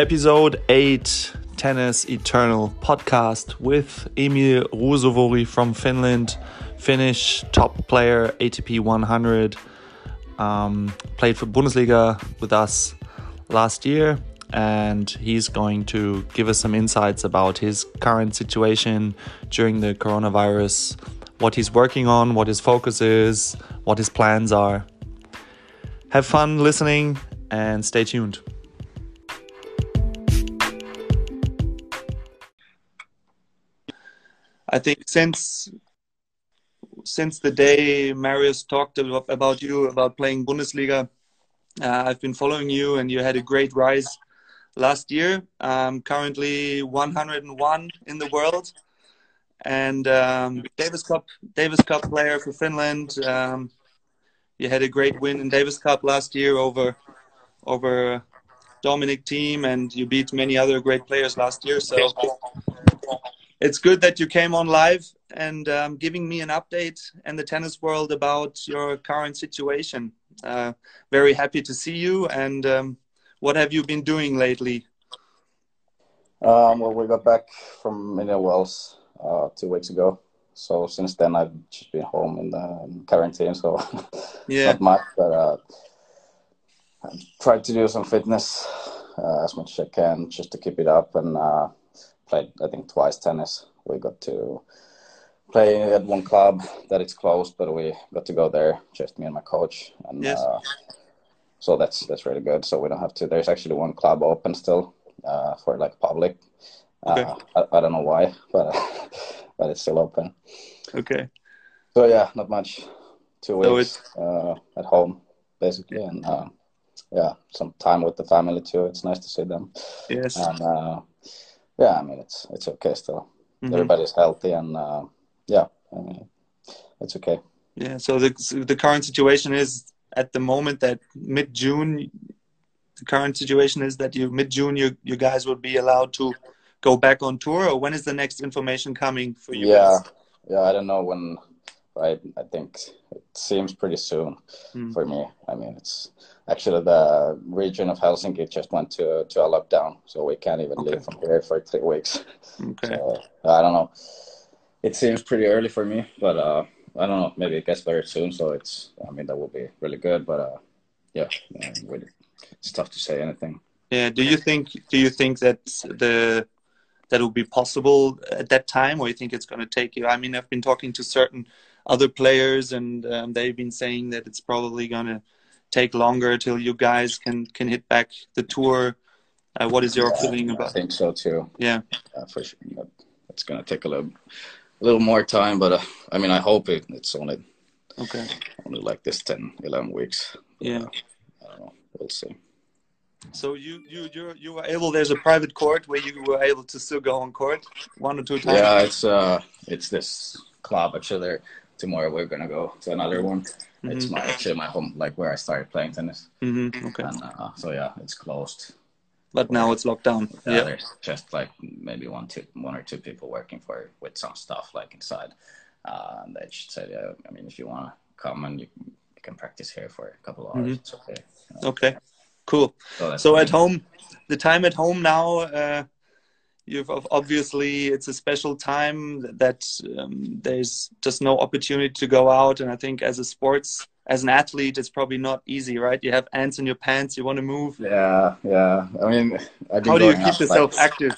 [0.00, 6.38] episode 8 Tennis Eternal podcast with Emil Ruusuvuori from Finland,
[6.78, 9.56] Finnish top player, ATP 100.
[10.38, 12.94] Um, played for Bundesliga with us
[13.50, 14.18] last year,
[14.54, 19.14] and he's going to give us some insights about his current situation
[19.50, 20.98] during the coronavirus,
[21.40, 23.54] what he's working on, what his focus is,
[23.84, 24.86] what his plans are.
[26.08, 27.18] Have fun listening
[27.50, 28.38] and stay tuned.
[34.72, 35.68] I think since
[37.04, 41.08] since the day Marius talked about you about playing Bundesliga,
[41.82, 44.06] uh, I've been following you, and you had a great rise
[44.76, 45.42] last year.
[45.60, 48.72] Um, currently 101 in the world,
[49.64, 53.18] and um, Davis Cup Davis Cup player for Finland.
[53.24, 53.70] Um,
[54.58, 56.96] you had a great win in Davis Cup last year over
[57.66, 58.22] over
[58.82, 61.80] Dominic Thiem, and you beat many other great players last year.
[61.80, 61.96] So
[63.60, 67.44] it's good that you came on live and um, giving me an update in the
[67.44, 70.12] tennis world about your current situation.
[70.42, 70.72] Uh,
[71.10, 72.26] very happy to see you.
[72.28, 72.96] And um,
[73.40, 74.86] what have you been doing lately?
[76.42, 77.48] Um, well, we got back
[77.82, 80.18] from Indian Wells uh, two weeks ago.
[80.54, 83.54] So since then, I've just been home in the quarantine.
[83.54, 83.78] So
[84.48, 85.56] yeah, not much, but uh,
[87.04, 87.08] I
[87.40, 88.66] tried to do some fitness
[89.18, 91.68] uh, as much as I can just to keep it up and uh,
[92.30, 93.66] played I think twice tennis.
[93.84, 94.62] We got to
[95.52, 99.26] play at one club that it's closed, but we got to go there, just me
[99.26, 99.92] and my coach.
[100.08, 100.38] And yes.
[100.38, 100.60] uh,
[101.58, 102.64] so that's that's really good.
[102.64, 103.26] So we don't have to.
[103.26, 106.38] There's actually one club open still uh, for like public.
[107.06, 107.22] Okay.
[107.22, 108.72] Uh, I, I, don't know why, but
[109.58, 110.34] but it's still open.
[110.94, 111.28] Okay.
[111.94, 112.86] So yeah, not much.
[113.42, 115.22] Two weeks so uh, at home,
[115.60, 116.44] basically, and uh,
[117.10, 118.84] yeah, some time with the family too.
[118.84, 119.72] It's nice to see them.
[120.10, 120.36] Yes.
[120.36, 121.00] And uh,
[121.80, 123.28] yeah, I mean it's it's okay still.
[123.62, 123.74] Mm-hmm.
[123.74, 125.04] Everybody's healthy and uh,
[125.46, 126.28] yeah, I mean
[127.00, 127.40] it's okay.
[127.74, 127.96] Yeah.
[127.96, 132.10] So the so the current situation is at the moment that mid June.
[132.98, 136.34] The current situation is that you mid June you you guys would be allowed to
[136.82, 139.68] go back on tour, or when is the next information coming for you?
[139.68, 140.12] Yeah, guys?
[140.50, 140.60] yeah.
[140.60, 141.38] I don't know when.
[141.96, 142.20] Right.
[142.38, 142.78] I think
[143.10, 144.36] it seems pretty soon
[144.74, 144.92] mm.
[144.92, 145.26] for me.
[145.48, 146.10] I mean, it's
[146.50, 150.78] actually the region of Helsinki just went to to a lockdown, so we can't even
[150.78, 150.90] okay.
[150.90, 152.24] leave from here for three weeks.
[152.60, 152.96] Okay.
[152.96, 153.90] So, I don't know.
[154.82, 156.64] It seems pretty early for me, but uh,
[156.98, 157.32] I don't know.
[157.36, 158.90] Maybe it gets better soon, so it's.
[159.06, 160.56] I mean, that will be really good, but uh,
[161.14, 161.28] yeah,
[161.86, 162.08] really,
[162.52, 163.60] it's tough to say anything.
[163.90, 164.10] Yeah.
[164.10, 164.70] Do you think?
[164.90, 166.46] Do you think that the
[167.10, 170.06] that will be possible at that time, or you think it's going to take you?
[170.06, 171.46] I mean, I've been talking to certain
[171.86, 175.22] other players, and um, they've been saying that it's probably going to
[175.70, 178.96] take longer till you guys can can hit back the tour.
[179.58, 180.68] Uh, what is your yeah, feeling about?
[180.68, 181.50] I think so too.
[181.58, 181.80] Yeah,
[182.16, 182.58] uh, for sure.
[183.28, 184.10] It's gonna take a little,
[184.80, 185.80] a little more time, but uh,
[186.12, 187.42] I mean, I hope it, it's only
[187.98, 188.26] okay,
[188.66, 190.36] only like this 10, 11 weeks.
[190.60, 190.84] Yeah,
[191.42, 191.72] I don't know.
[191.98, 192.36] We'll see.
[193.32, 194.90] So you you you you were able.
[194.90, 197.66] There's a private court where you were able to still go on court
[197.98, 198.58] one or two times.
[198.58, 201.38] Yeah, it's uh, it's this club actually.
[201.80, 203.40] Tomorrow we're gonna go to another one.
[203.40, 203.92] Mm-hmm.
[203.92, 206.28] It's my actually my home, like where I started playing tennis.
[206.42, 206.88] Mm-hmm.
[206.88, 207.02] Okay.
[207.02, 208.74] And, uh, so yeah, it's closed.
[209.32, 210.28] But now it's locked down.
[210.46, 214.34] Yeah, there's just like maybe one, two, one or two people working for with some
[214.34, 215.32] stuff like inside.
[215.86, 218.66] Uh, and they just said, yeah, I mean, if you want to come and you,
[218.84, 220.72] you, can practice here for a couple of hours, mm-hmm.
[220.74, 221.14] it's okay.
[221.48, 221.68] You know?
[221.68, 221.96] Okay,
[222.44, 222.74] cool.
[222.98, 223.82] So, so at home,
[224.28, 225.38] the time at home now.
[225.40, 225.84] Uh,
[226.66, 229.64] you've obviously it's a special time that
[229.98, 234.22] um, there's just no opportunity to go out and i think as a sports as
[234.22, 236.00] an athlete it's probably not easy right?
[236.02, 237.78] You have ants in your pants you want to move.
[237.78, 238.88] Yeah yeah.
[239.02, 239.38] I mean
[239.70, 241.16] how do you keep yourself like, active?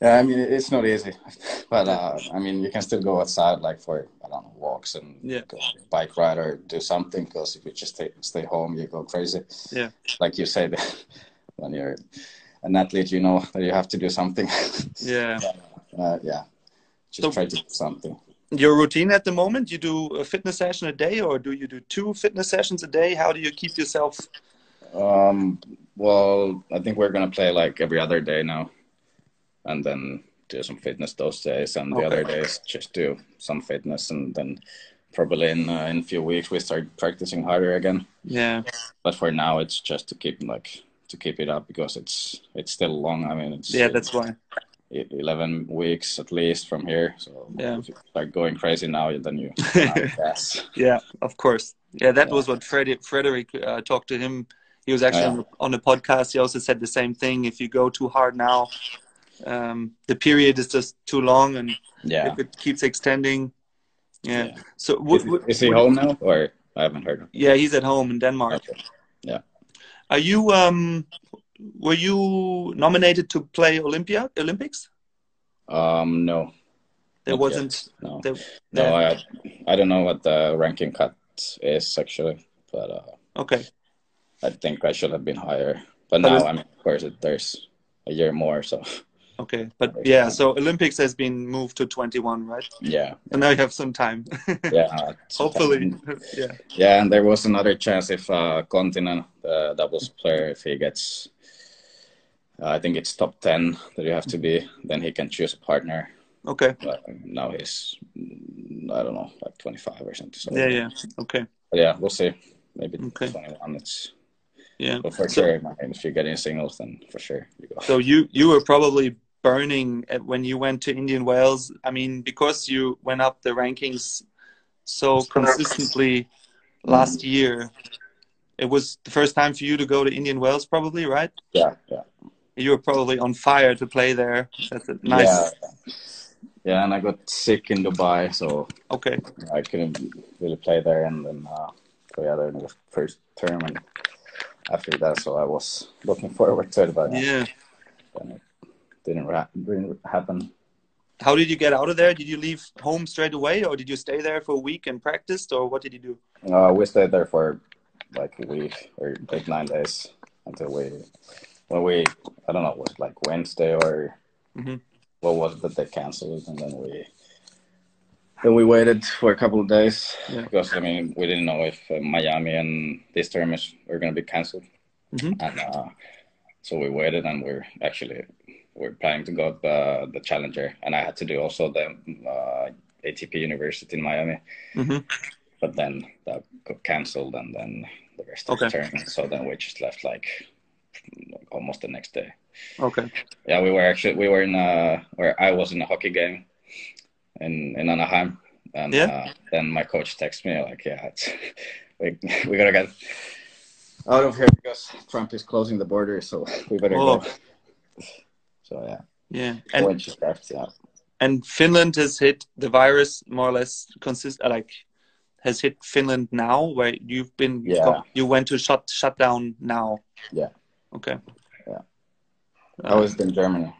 [0.00, 1.12] Yeah i mean it's not easy.
[1.70, 4.94] But uh, i mean you can still go outside like for i don't know walks
[4.94, 5.42] and yeah.
[5.90, 9.42] bike ride or do something because if you just stay, stay home you go crazy.
[9.70, 9.90] Yeah.
[10.20, 10.76] Like you said
[11.56, 11.96] when you're
[12.62, 14.48] an athlete, you know that you have to do something.
[15.00, 15.38] Yeah.
[15.98, 16.44] uh, yeah.
[17.10, 18.16] Just so, try to do something.
[18.50, 21.66] Your routine at the moment, you do a fitness session a day, or do you
[21.66, 23.14] do two fitness sessions a day?
[23.14, 24.18] How do you keep yourself?
[24.94, 25.58] Um.
[25.96, 28.70] Well, I think we're gonna play like every other day now,
[29.64, 34.10] and then do some fitness those days, and the other days just do some fitness,
[34.10, 34.58] and then
[35.12, 38.06] probably in uh, in a few weeks we start practicing harder again.
[38.24, 38.62] Yeah.
[39.02, 40.82] But for now, it's just to keep like
[41.12, 43.24] to keep it up because it's it's still long.
[43.30, 44.36] I mean, it's yeah, that's why.
[44.94, 47.14] 11 weeks at least from here.
[47.16, 47.78] So yeah.
[47.78, 51.74] if you start going crazy now, then you yes yeah, of course.
[51.92, 52.34] Yeah, that yeah.
[52.34, 54.46] was what Freddie, Frederick uh, talked to him
[54.86, 55.60] He was actually yeah.
[55.60, 56.32] on, a podcast.
[56.32, 57.44] He also said the same thing.
[57.44, 58.68] If you go too hard now,
[59.46, 61.70] um, the period is just too long, and
[62.02, 62.32] yeah.
[62.32, 63.52] if it keeps extending,
[64.22, 64.46] yeah.
[64.46, 64.56] yeah.
[64.76, 67.22] So is, is, he home now, or I haven't heard?
[67.22, 68.54] Of yeah, he's at home in Denmark.
[68.54, 68.82] Okay.
[69.22, 69.42] Yeah.
[70.12, 71.06] Are you um?
[71.80, 74.90] Were you nominated to play Olympia Olympics?
[75.68, 76.52] Um, no.
[77.24, 77.72] There wasn't.
[77.72, 78.02] Yet.
[78.02, 78.20] No.
[78.22, 78.34] There,
[78.72, 79.16] no, I
[79.66, 81.16] I don't know what the ranking cut
[81.62, 83.64] is actually, but uh, okay.
[84.42, 85.80] I think I should have been higher,
[86.10, 87.68] but, but now I'm of course there's
[88.06, 88.82] a year more, so.
[89.42, 92.64] Okay, but yeah, so Olympics has been moved to 21, right?
[92.80, 93.14] Yeah.
[93.32, 94.24] And now you have some time.
[94.70, 95.12] yeah.
[95.36, 95.94] Hopefully.
[96.36, 96.52] yeah.
[96.70, 101.28] Yeah, and there was another chance if uh, Kontinen, the doubles player, if he gets,
[102.62, 105.54] uh, I think it's top 10 that you have to be, then he can choose
[105.54, 106.08] a partner.
[106.46, 106.76] Okay.
[106.80, 110.38] But now he's, I don't know, like 25 or something.
[110.38, 110.88] So yeah, yeah.
[111.18, 111.46] Okay.
[111.70, 112.32] But yeah, we'll see.
[112.76, 113.28] Maybe okay.
[113.28, 113.74] 21.
[113.74, 114.12] It's
[114.78, 114.98] yeah.
[115.02, 117.76] But for so, sure, if you're getting singles, then for sure you go.
[117.82, 121.72] So you you were probably burning when you went to Indian Wells?
[121.84, 124.22] I mean, because you went up the rankings
[124.84, 126.28] so consistently
[126.84, 127.70] last year,
[128.58, 131.30] it was the first time for you to go to Indian Wells, probably, right?
[131.52, 132.02] Yeah, yeah.
[132.56, 134.48] You were probably on fire to play there.
[134.70, 135.26] That's a nice.
[135.26, 135.68] Yeah.
[136.64, 139.18] Yeah, and I got sick in Dubai, so okay,
[139.52, 139.98] I couldn't
[140.38, 141.04] really play there.
[141.06, 141.70] And then, uh,
[142.14, 143.80] so yeah, in the first term, and
[144.70, 147.46] after that, so I was looking forward to it, but yeah,
[149.04, 150.50] didn't, ra- didn't happen.
[151.20, 152.14] How did you get out of there?
[152.14, 155.00] Did you leave home straight away, or did you stay there for a week and
[155.00, 156.18] practiced, or what did you do?
[156.52, 157.60] Uh, we stayed there for
[158.16, 160.08] like a week or like nine days
[160.46, 160.90] until we,
[161.68, 162.04] when we,
[162.48, 164.18] I don't know, was like Wednesday or
[164.56, 164.76] mm-hmm.
[165.20, 167.06] what was it that they canceled, and then we
[168.42, 170.42] then we waited for a couple of days yeah.
[170.42, 174.20] because I mean we didn't know if uh, Miami and this tournament were going to
[174.20, 174.64] be canceled,
[175.14, 175.40] mm-hmm.
[175.40, 175.84] and uh,
[176.62, 178.24] so we waited and we're actually
[178.74, 181.86] we're planning to go the the Challenger, and I had to do also the
[182.28, 182.70] uh,
[183.04, 184.40] ATP University in Miami,
[184.74, 184.98] mm-hmm.
[185.60, 187.86] but then that got canceled, and then
[188.16, 188.66] the rest of okay.
[188.66, 189.08] the tournament.
[189.08, 190.26] So then we just left like
[191.50, 192.32] almost the next day.
[192.78, 193.10] Okay.
[193.46, 196.44] Yeah, we were actually we were in a where I was in a hockey game
[197.40, 198.38] in in Anaheim,
[198.74, 199.04] and yeah.
[199.04, 201.10] uh, then my coach texted me like, "Yeah,
[202.00, 202.88] we we gotta get
[204.08, 207.18] out of here because Trump is closing the border, so we better oh.
[207.18, 207.26] go."
[208.72, 209.00] So yeah.
[209.30, 209.56] Yeah.
[209.72, 210.66] And, yeah.
[211.20, 214.70] and Finland has hit the virus more or less consist uh, like
[215.40, 218.02] has hit Finland now where you've been yeah.
[218.14, 219.98] you went to shut shut down now.
[220.30, 220.50] Yeah.
[220.94, 221.18] Okay.
[221.66, 221.82] Yeah.
[222.84, 223.74] I was in Germany.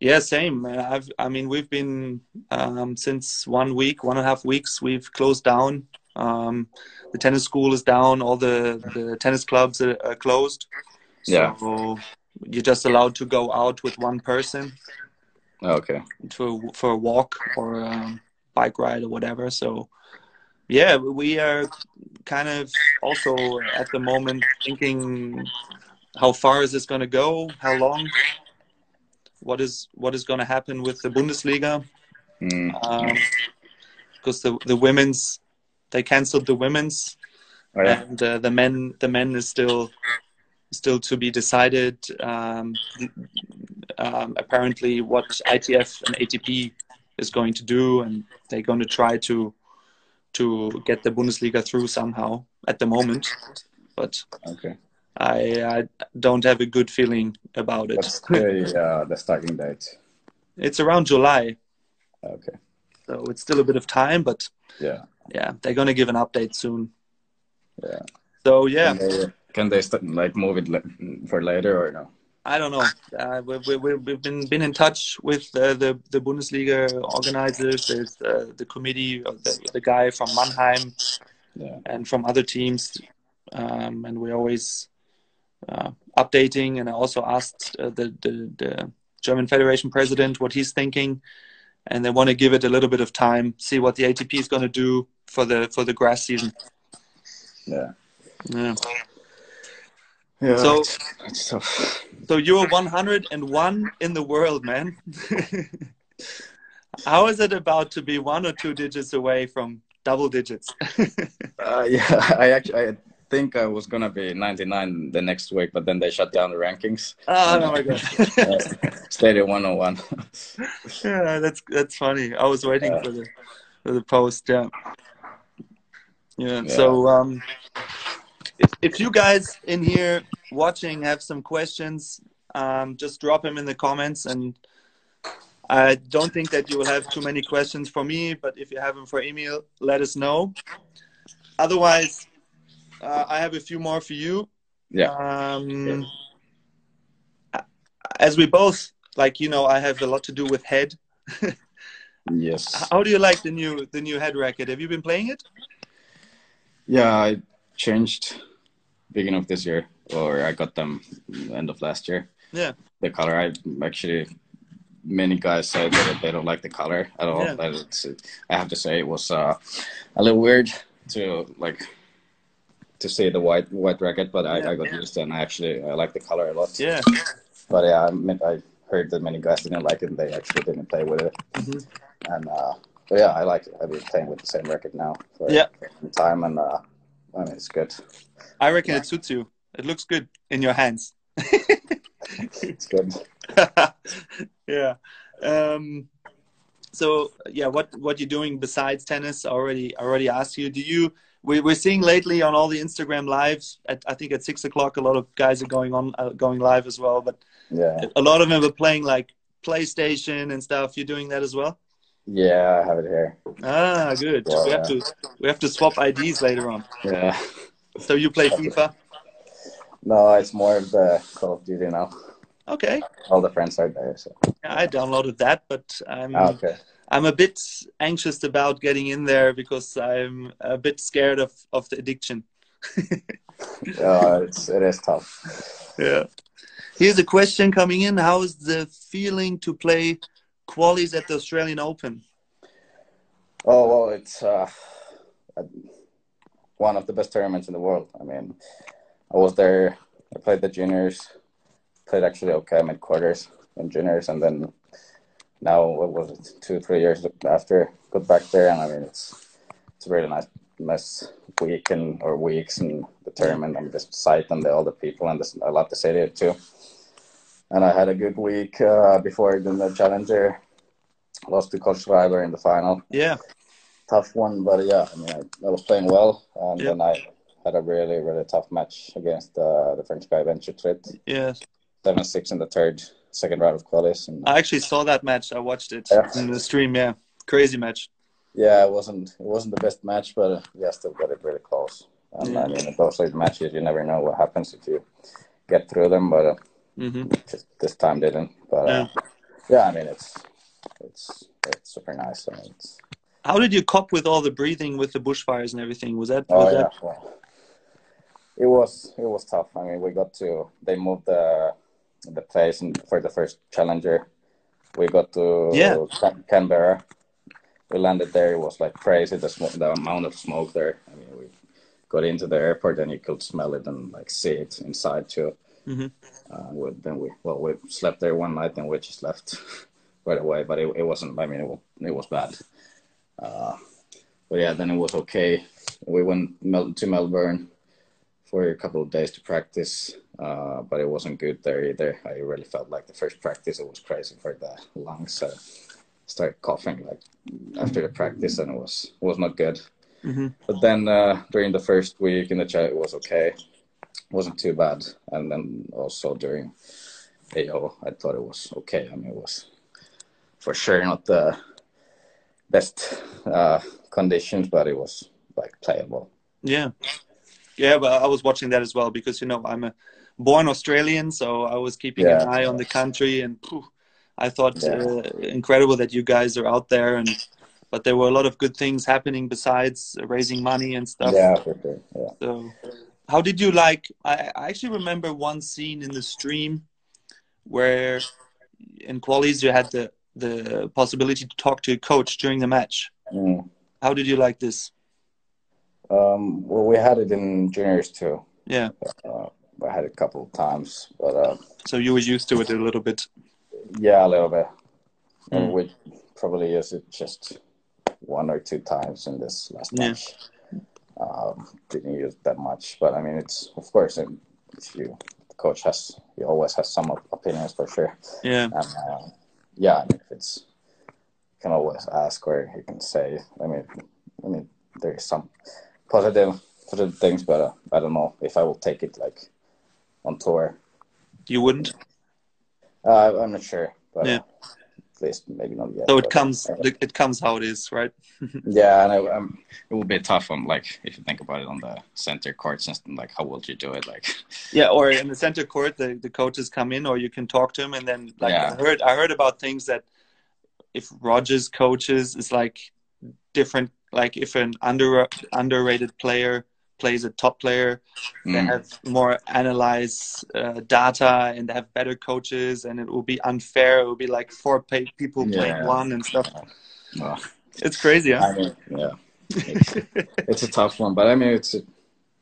[0.00, 0.66] Yeah, same.
[0.66, 4.82] I've, I mean, we've been um, since one week, one and a half weeks.
[4.82, 5.84] We've closed down.
[6.16, 6.68] Um,
[7.12, 8.20] the tennis school is down.
[8.20, 10.66] All the, the tennis clubs are, are closed.
[11.22, 11.96] So yeah
[12.44, 14.72] you're just allowed to go out with one person.
[15.62, 16.02] Okay.
[16.30, 18.20] To for a walk or a
[18.54, 19.50] bike ride or whatever.
[19.50, 19.88] So,
[20.68, 21.68] yeah, we are
[22.24, 22.70] kind of
[23.02, 23.34] also
[23.74, 25.44] at the moment thinking,
[26.18, 27.48] how far is this going to go?
[27.58, 28.08] How long?
[29.40, 31.84] What is what is going to happen with the Bundesliga?
[32.42, 32.74] Mm.
[32.84, 33.16] Um,
[34.16, 35.40] because the the women's
[35.90, 37.16] they canceled the women's,
[37.76, 38.02] oh, yeah.
[38.02, 39.90] and uh, the men the men is still
[40.72, 41.98] still to be decided.
[42.20, 42.74] Um,
[43.98, 46.72] um, apparently, what ITF and ATP
[47.18, 49.54] is going to do, and they're going to try to
[50.34, 53.26] to get the Bundesliga through somehow at the moment.
[53.96, 54.76] But okay.
[55.16, 55.88] I, I
[56.20, 57.96] don't have a good feeling about it.
[57.96, 59.96] What's the, uh, the starting date?
[60.58, 61.56] It's around July.
[62.22, 62.52] Okay.
[63.06, 64.48] So it's still a bit of time, but
[64.80, 65.02] yeah,
[65.32, 66.90] yeah, they're gonna give an update soon.
[67.82, 68.00] Yeah.
[68.44, 68.94] So yeah.
[69.56, 70.68] Can they st- like move it
[71.30, 72.10] for later or no?
[72.44, 72.86] I don't know.
[73.18, 76.78] Uh, we, we, we've been been in touch with uh, the the Bundesliga
[77.16, 77.86] organizers.
[77.86, 80.94] There's uh, the committee, the, the guy from Mannheim,
[81.54, 81.78] yeah.
[81.86, 82.98] and from other teams,
[83.52, 84.88] um, and we're always
[85.70, 86.78] uh, updating.
[86.78, 88.32] And I also asked uh, the, the
[88.62, 91.22] the German Federation president what he's thinking,
[91.86, 94.38] and they want to give it a little bit of time, see what the ATP
[94.38, 96.52] is going to do for the for the grass season.
[97.64, 97.92] Yeah.
[98.50, 98.74] Yeah.
[100.40, 102.04] Yeah, so, it's, it's tough.
[102.28, 104.96] So you're 101 in the world, man.
[107.04, 110.72] How is it about to be one or two digits away from double digits?
[111.58, 112.96] uh, yeah, I actually I
[113.30, 116.56] think I was gonna be 99 the next week, but then they shut down the
[116.56, 117.14] rankings.
[117.28, 118.00] Oh, oh my god!
[119.10, 120.00] stayed at 101.
[121.04, 122.34] yeah, that's that's funny.
[122.34, 123.26] I was waiting for the
[123.82, 124.48] for the post.
[124.48, 124.68] Yeah.
[126.36, 126.62] yeah.
[126.62, 126.68] Yeah.
[126.68, 127.42] So um,
[128.58, 132.20] if, if you guys in here watching have some questions,
[132.54, 134.26] um, just drop them in the comments.
[134.26, 134.54] And
[135.68, 138.80] I don't think that you will have too many questions for me, but if you
[138.80, 140.54] have them for Emil, let us know.
[141.58, 142.26] Otherwise,
[143.00, 144.48] uh, I have a few more for you.
[144.90, 145.10] Yeah.
[145.10, 146.06] Um,
[147.54, 147.62] yeah.
[148.20, 150.94] As we both, like, you know, I have a lot to do with head.
[152.30, 152.88] yes.
[152.90, 154.68] How do you like the new the new head racket?
[154.68, 155.42] Have you been playing it?
[156.86, 157.36] Yeah, I
[157.76, 158.40] changed
[159.12, 161.00] beginning of this year, or I got them
[161.52, 162.28] end of last year.
[162.52, 162.72] Yeah.
[163.00, 163.52] The color, I
[163.84, 164.26] actually
[165.06, 167.44] many guys say that they don't like the color at all.
[167.44, 167.82] Yeah.
[168.50, 169.54] I have to say it was uh,
[170.16, 170.68] a little weird
[171.10, 171.80] to like
[172.98, 174.96] to see the white white racket, but I, yeah, I got yeah.
[174.96, 176.78] used to it and I actually I like the color a lot.
[176.78, 177.00] Yeah.
[177.68, 180.88] But yeah, I, I heard that many guys didn't like it and they actually didn't
[180.88, 181.34] play with it.
[181.54, 182.32] Mm-hmm.
[182.32, 182.72] And uh,
[183.08, 183.74] but yeah, I like it.
[183.80, 185.66] I've been playing with the same racket now for, yeah.
[186.00, 186.78] some time and uh,
[187.36, 187.94] I mean it's good.
[188.60, 189.00] I reckon yeah.
[189.00, 189.50] it suits you.
[189.78, 191.14] It looks good in your hands.
[192.62, 193.14] it's good.
[194.66, 194.94] yeah.
[195.42, 196.08] Um,
[196.92, 199.44] so yeah, what what you're doing besides tennis?
[199.44, 200.70] I already already asked you.
[200.70, 201.12] Do you
[201.46, 203.78] we, we're seeing lately on all the Instagram lives.
[203.88, 206.58] At, I think at six o'clock, a lot of guys are going on uh, going
[206.58, 207.20] live as well.
[207.20, 207.38] But
[207.70, 210.96] yeah, a lot of them are playing like PlayStation and stuff.
[210.96, 211.78] You're doing that as well.
[212.26, 213.36] Yeah, I have it here.
[213.62, 214.46] Ah, good.
[214.48, 215.02] Yeah, we have to
[215.38, 216.84] we have to swap IDs later on.
[217.04, 217.38] Yeah.
[217.98, 218.94] So you play FIFA?
[220.04, 222.10] No, it's more of the Call of Duty now.
[222.68, 223.00] Okay.
[223.30, 224.16] All the friends are there.
[224.16, 224.32] So.
[224.64, 226.76] Yeah, I downloaded that, but I'm ah, okay.
[227.08, 227.60] I'm a bit
[228.00, 232.42] anxious about getting in there because I'm a bit scared of, of the addiction.
[232.96, 235.94] yeah, it's it is tough.
[235.98, 236.24] Yeah.
[236.98, 238.16] Here's a question coming in.
[238.16, 240.18] How is the feeling to play
[240.66, 242.22] qualies at the Australian Open?
[243.64, 244.68] Oh well, it's uh,
[246.76, 248.08] one of the best tournaments in the world.
[248.20, 248.54] I mean,
[249.32, 249.98] I was there.
[250.34, 251.28] I played the juniors.
[252.08, 254.72] Played actually okay I mid quarters in juniors, and then
[255.60, 259.46] now what was it two three years after got back there, and I mean it's
[259.96, 260.46] it's really nice
[260.78, 264.92] nice week and or weeks and the tournament and the site and the, all the
[264.92, 266.54] people and I love the city too.
[267.70, 270.60] And I had a good week uh, before doing the challenger.
[271.48, 273.02] Lost to Coach Schreiber in the final.
[273.10, 273.36] Yeah,
[274.08, 276.86] tough one, but yeah, I mean I, I was playing well, and yeah.
[276.88, 277.26] then I
[277.64, 281.06] had a really really tough match against uh, the French guy Venture Trit.
[281.26, 281.60] Yes,
[282.04, 284.28] seven six in the third second round of qualies.
[284.28, 285.52] And I actually saw that match.
[285.52, 286.28] I watched it yeah.
[286.36, 286.94] in the stream.
[286.94, 287.14] Yeah,
[287.46, 288.08] crazy match.
[288.54, 291.60] Yeah, it wasn't it wasn't the best match, but uh, yeah, still got it really
[291.60, 292.06] close.
[292.32, 292.64] And yeah.
[292.64, 295.04] I mean, those late matches, you never know what happens if you
[295.68, 296.30] get through them.
[296.30, 296.54] But uh,
[296.98, 297.32] mm-hmm.
[297.50, 298.52] just this time didn't.
[298.70, 299.06] But uh, yeah.
[299.68, 300.36] yeah, I mean, it's
[301.00, 302.48] it's it's super nice.
[302.50, 302.98] I mean, it's,
[303.44, 306.16] How did you cope with all the breathing with the bushfires and everything?
[306.16, 306.46] Was that?
[306.48, 306.82] Oh yeah.
[306.82, 306.92] That...
[307.02, 307.34] Well,
[308.56, 309.68] it was it was tough.
[309.76, 311.74] I mean, we got to they moved the
[312.28, 314.28] the place for the first challenger.
[314.96, 315.96] We got to yeah.
[316.48, 317.04] Canberra.
[317.90, 318.52] We landed there.
[318.52, 319.36] It was like crazy.
[319.36, 320.98] The sm- the amount of smoke there.
[321.12, 321.46] I mean, we
[322.08, 325.56] got into the airport and you could smell it and like see it inside too.
[325.86, 326.06] Mm-hmm.
[326.50, 329.56] Uh, we, then we well we slept there one night and we just left
[330.24, 330.64] right away.
[330.64, 331.38] But it, it wasn't.
[331.38, 332.56] I mean, it, it was bad.
[333.38, 333.76] Uh,
[334.48, 335.64] but yeah, then it was okay.
[336.04, 336.60] We went
[336.96, 337.68] to Melbourne
[338.44, 342.20] for a couple of days to practice, uh, but it wasn't good there either.
[342.24, 345.34] I really felt like the first practice it was crazy for the lungs.
[345.34, 345.50] So I
[346.26, 347.20] started coughing like
[347.80, 349.80] after the practice, and it was was not good.
[350.24, 350.48] Mm-hmm.
[350.66, 353.54] But then uh, during the first week in the chat, it was okay.
[354.30, 356.72] Wasn't too bad, and then also during
[357.56, 359.08] AO, I thought it was okay.
[359.12, 359.70] I mean, it was
[360.58, 361.56] for sure not the
[362.68, 363.80] best uh,
[364.10, 366.30] conditions, but it was like playable.
[366.62, 366.90] Yeah.
[367.76, 369.94] Yeah, but I was watching that as well because you know I'm a
[370.38, 372.42] born Australian, so I was keeping yeah.
[372.42, 373.84] an eye on the country, and phew,
[374.38, 374.94] I thought yeah.
[374.94, 377.28] uh, incredible that you guys are out there, and
[377.90, 381.32] but there were a lot of good things happening besides raising money and stuff.
[381.34, 382.00] Yeah, for sure.
[382.14, 382.30] Yeah.
[382.40, 382.70] So,
[383.28, 384.10] how did you like?
[384.24, 386.86] I, I actually remember one scene in the stream
[387.64, 388.20] where
[389.00, 393.10] in qualies you had the the possibility to talk to a coach during the match.
[393.32, 393.68] Mm.
[394.02, 394.92] How did you like this?
[396.10, 398.44] Um, well, we had it in juniors too.
[398.66, 398.90] Yeah.
[399.24, 399.46] Uh,
[399.84, 401.34] I had it a couple of times, but.
[401.34, 401.56] Uh,
[401.86, 403.26] so you were used to it a little bit.
[403.98, 404.66] Yeah, a little bit.
[405.50, 405.56] Mm.
[405.56, 405.92] And we
[406.36, 407.58] probably used it just
[408.20, 410.14] one or two times in this last yeah.
[411.18, 415.16] Um, didn't use that much, but I mean, it's of course if you
[415.48, 418.18] the coach has he always has some opinions for sure.
[418.44, 418.64] Yeah.
[418.64, 419.28] And, uh,
[419.76, 420.66] yeah, I mean, if it's
[421.08, 423.38] you can always ask or you can say.
[423.62, 423.84] I mean,
[424.44, 424.68] I mean,
[425.00, 425.48] there is some
[426.10, 426.60] positive
[427.18, 429.38] things, but uh, I don't know if I will take it like
[430.24, 430.76] on tour.
[431.48, 431.94] You wouldn't?
[433.04, 434.40] Uh, I'm not sure, but yeah.
[435.22, 436.08] Uh, least maybe not yet.
[436.08, 438.12] So it comes, it comes how it is, right?
[438.64, 439.58] yeah, and I, um,
[439.90, 442.82] it will be tough on like if you think about it on the center court
[442.82, 443.14] system.
[443.14, 444.06] Like, how would you do it?
[444.06, 444.26] Like,
[444.72, 447.72] yeah, or in the center court, the, the coaches come in, or you can talk
[447.74, 448.76] to him, and then like yeah.
[448.78, 450.04] I heard, I heard about things that
[450.94, 452.78] if Rogers coaches is like
[453.52, 453.90] different.
[454.12, 456.64] Like if an under underrated player
[456.98, 458.00] plays a top player.
[458.46, 458.52] Mm.
[458.52, 463.40] They have more analyze uh, data and they have better coaches, and it will be
[463.42, 464.00] unfair.
[464.00, 464.82] It will be like four
[465.16, 465.58] people yeah.
[465.58, 466.48] playing one and stuff.
[467.20, 467.36] Oh.
[467.78, 468.46] It's crazy, huh?
[468.46, 469.10] I mean, yeah,
[469.50, 469.94] it's,
[470.38, 471.74] it's, a tough one, but I mean, it's.
[471.74, 471.82] A,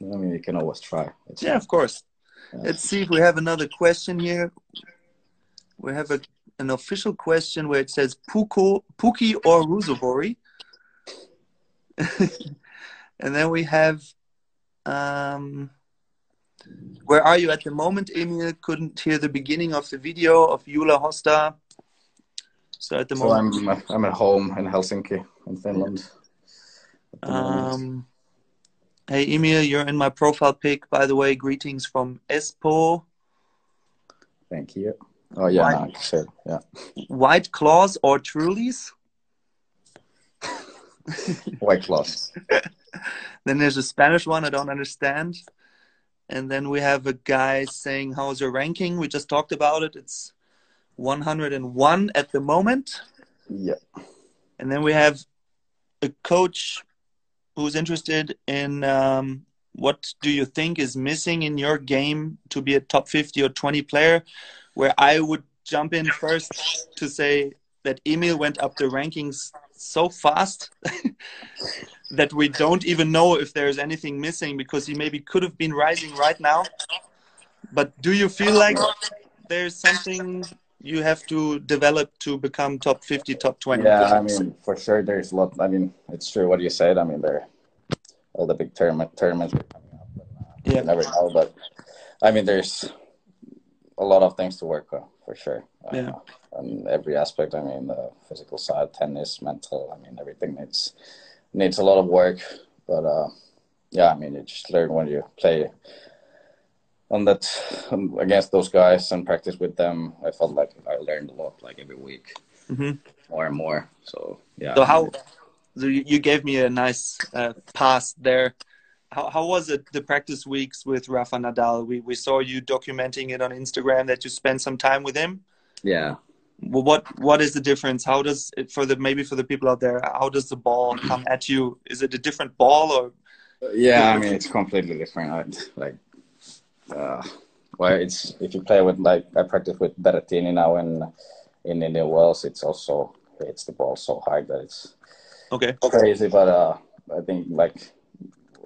[0.01, 1.11] I mean, you can always try.
[1.29, 1.57] It's yeah, fun.
[1.57, 2.03] of course.
[2.53, 2.61] Yeah.
[2.63, 4.53] Let's see if we have another question here.
[5.79, 6.21] We have a,
[6.59, 10.37] an official question where it says Puko, Puki or Ruusuvuori.
[13.21, 14.03] and then we have
[14.87, 15.71] um,
[17.05, 18.53] where are you at the moment, Emil?
[18.61, 21.55] Couldn't hear the beginning of the video of Jula Hosta.
[22.79, 26.11] So at the so moment, I'm I'm at home in Helsinki, in Finland.
[27.23, 28.07] Um,
[29.09, 30.89] hey Emil, you're in my profile pic.
[30.91, 33.05] By the way, greetings from Espoo.
[34.51, 34.95] Thank you.
[35.37, 36.59] Oh yeah, White, no, yeah.
[37.09, 38.93] White claws or Trulies?
[41.59, 42.33] White claws.
[43.45, 45.37] then there's a Spanish one I don't understand.
[46.29, 48.99] And then we have a guy saying, How's your ranking?
[48.99, 49.95] We just talked about it.
[49.97, 50.33] It's
[50.97, 53.01] 101 at the moment.
[53.49, 53.75] Yeah.
[54.59, 55.21] And then we have
[56.03, 56.83] a coach
[57.57, 62.75] who's interested in um, what do you think is missing in your game to be
[62.75, 64.23] a top 50 or 20 player?
[64.75, 70.09] Where I would jump in first to say that Emil went up the rankings so
[70.09, 70.71] fast
[72.11, 75.73] that we don't even know if there's anything missing because he maybe could have been
[75.73, 76.65] rising right now.
[77.73, 78.79] But do you feel like
[79.49, 80.45] there's something
[80.81, 83.83] you have to develop to become top 50, top 20?
[83.83, 85.55] Yeah, I mean, for sure, there's a lot.
[85.59, 86.99] I mean, it's true what you said.
[86.99, 87.47] I mean, there
[88.35, 90.09] all the big tournament, tournaments are coming up.
[90.17, 90.81] But, uh, yeah.
[90.81, 91.31] You never know.
[91.33, 91.55] But
[92.23, 92.93] I mean, there's
[93.97, 95.65] a lot of things to work on for sure.
[95.93, 96.13] Yeah.
[96.57, 97.55] On every aspect.
[97.55, 99.93] I mean, the physical side, tennis, mental.
[99.93, 100.95] I mean, everything needs
[101.53, 102.39] needs a lot of work.
[102.87, 103.29] But uh,
[103.91, 105.71] yeah, I mean, you just learn when you play
[107.11, 107.45] on that
[107.91, 110.13] um, against those guys and practice with them.
[110.27, 112.35] I felt like I learned a lot, like every week,
[112.71, 112.93] mm-hmm.
[113.31, 113.89] more and more.
[114.03, 114.75] So yeah.
[114.75, 115.11] So how?
[115.77, 118.55] So you gave me a nice uh, pass there.
[119.11, 121.87] How, how was it the practice weeks with Rafa Nadal?
[121.87, 125.41] We we saw you documenting it on Instagram that you spent some time with him.
[125.83, 126.17] Yeah
[126.61, 128.05] what what is the difference?
[128.05, 130.97] How does it for the maybe for the people out there how does the ball
[130.97, 131.79] come at you?
[131.87, 133.13] Is it a different ball or?
[133.73, 135.97] Yeah i mean it's completely different like
[136.95, 137.23] uh
[137.79, 141.03] well it's if you play with like i practice with Berrettini now in
[141.65, 144.95] in indian wells it's also hits the ball so hard that it's
[145.51, 145.75] okay.
[145.91, 146.77] crazy but uh
[147.17, 147.93] i think like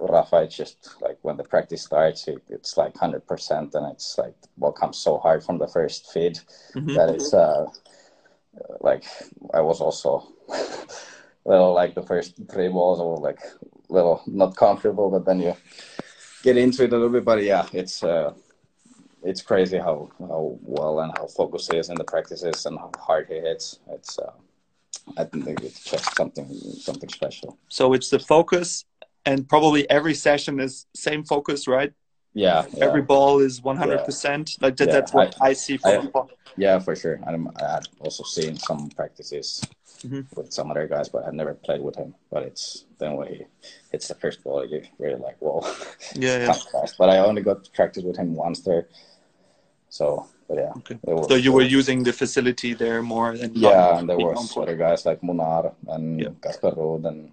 [0.01, 4.35] Rafa, it's just like when the practice starts, it, it's like 100%, and it's like
[4.57, 6.39] ball comes so hard from the first feed
[6.75, 6.93] mm-hmm.
[6.93, 7.65] that it's uh,
[8.81, 9.03] like
[9.53, 10.27] I was also
[11.45, 13.39] little like the first three balls, I was like
[13.89, 15.55] little not comfortable, but then you
[16.43, 17.25] get into it a little bit.
[17.25, 18.33] But yeah, it's uh,
[19.23, 22.91] it's crazy how how well and how focused he is in the practices and how
[22.97, 23.79] hard he hits.
[23.91, 24.31] It's uh,
[25.17, 26.47] I think it's just something
[26.79, 27.57] something special.
[27.69, 28.85] So it's the focus
[29.25, 31.93] and probably every session is same focus, right?
[32.33, 32.65] Yeah.
[32.79, 34.61] Every ball is 100%.
[34.61, 36.21] Like that, yeah, that's what I, I see from I,
[36.57, 37.19] Yeah, for sure.
[37.25, 39.61] And I had also seen some practices
[40.03, 40.21] mm-hmm.
[40.35, 42.15] with some other guys, but I've never played with him.
[42.31, 43.45] But it's then when he
[43.91, 45.61] hits the first ball, you really like, whoa.
[46.15, 46.85] Yeah, yeah.
[46.97, 48.87] But I only got to practice with him once there.
[49.89, 50.71] So, but yeah.
[50.77, 50.99] Okay.
[51.03, 54.75] Was, so you were using the facility there more than yeah, and there was other
[54.75, 56.29] guys like Munar and yeah.
[56.41, 57.31] Casper and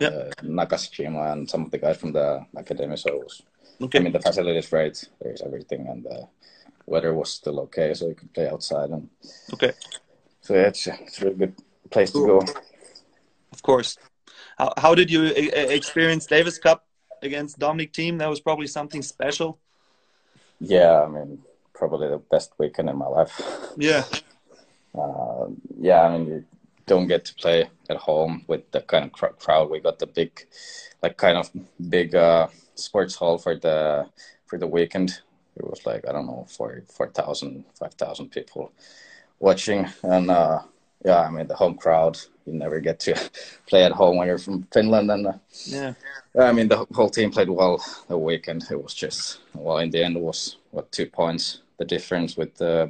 [0.00, 0.08] yeah.
[0.08, 2.96] uh, Nakashima and some of the guys from the academy.
[2.96, 3.42] So was,
[3.82, 3.98] okay.
[3.98, 5.08] I mean, the facility is great.
[5.20, 6.28] There's everything, and the
[6.86, 8.90] weather was still okay, so you could play outside.
[8.90, 9.08] And
[9.52, 9.72] okay,
[10.40, 11.54] so yeah, it's it's a really good
[11.90, 12.40] place cool.
[12.40, 12.52] to go.
[13.52, 13.96] Of course.
[14.58, 16.86] How how did you experience Davis Cup
[17.22, 18.18] against Dominic Thiem?
[18.18, 19.58] That was probably something special.
[20.60, 21.38] Yeah, I mean,
[21.72, 23.40] probably the best weekend in my life.
[23.76, 24.04] Yeah.
[24.92, 25.46] Uh,
[25.78, 26.44] yeah, I mean,
[26.90, 29.70] don't get to play at home with the kind of crowd.
[29.70, 30.32] We got the big,
[31.02, 31.48] like kind of
[31.88, 34.06] big uh, sports hall for the
[34.46, 35.08] for the weekend.
[35.56, 38.72] It was like I don't know four four thousand five thousand people
[39.38, 40.58] watching, and uh,
[41.04, 43.14] yeah, I mean the home crowd you never get to
[43.68, 45.10] play at home when you're from Finland.
[45.12, 45.94] And uh, yeah,
[46.36, 48.66] I mean the whole team played well the weekend.
[48.68, 52.60] It was just well in the end it was what two points the difference with
[52.60, 52.88] uh,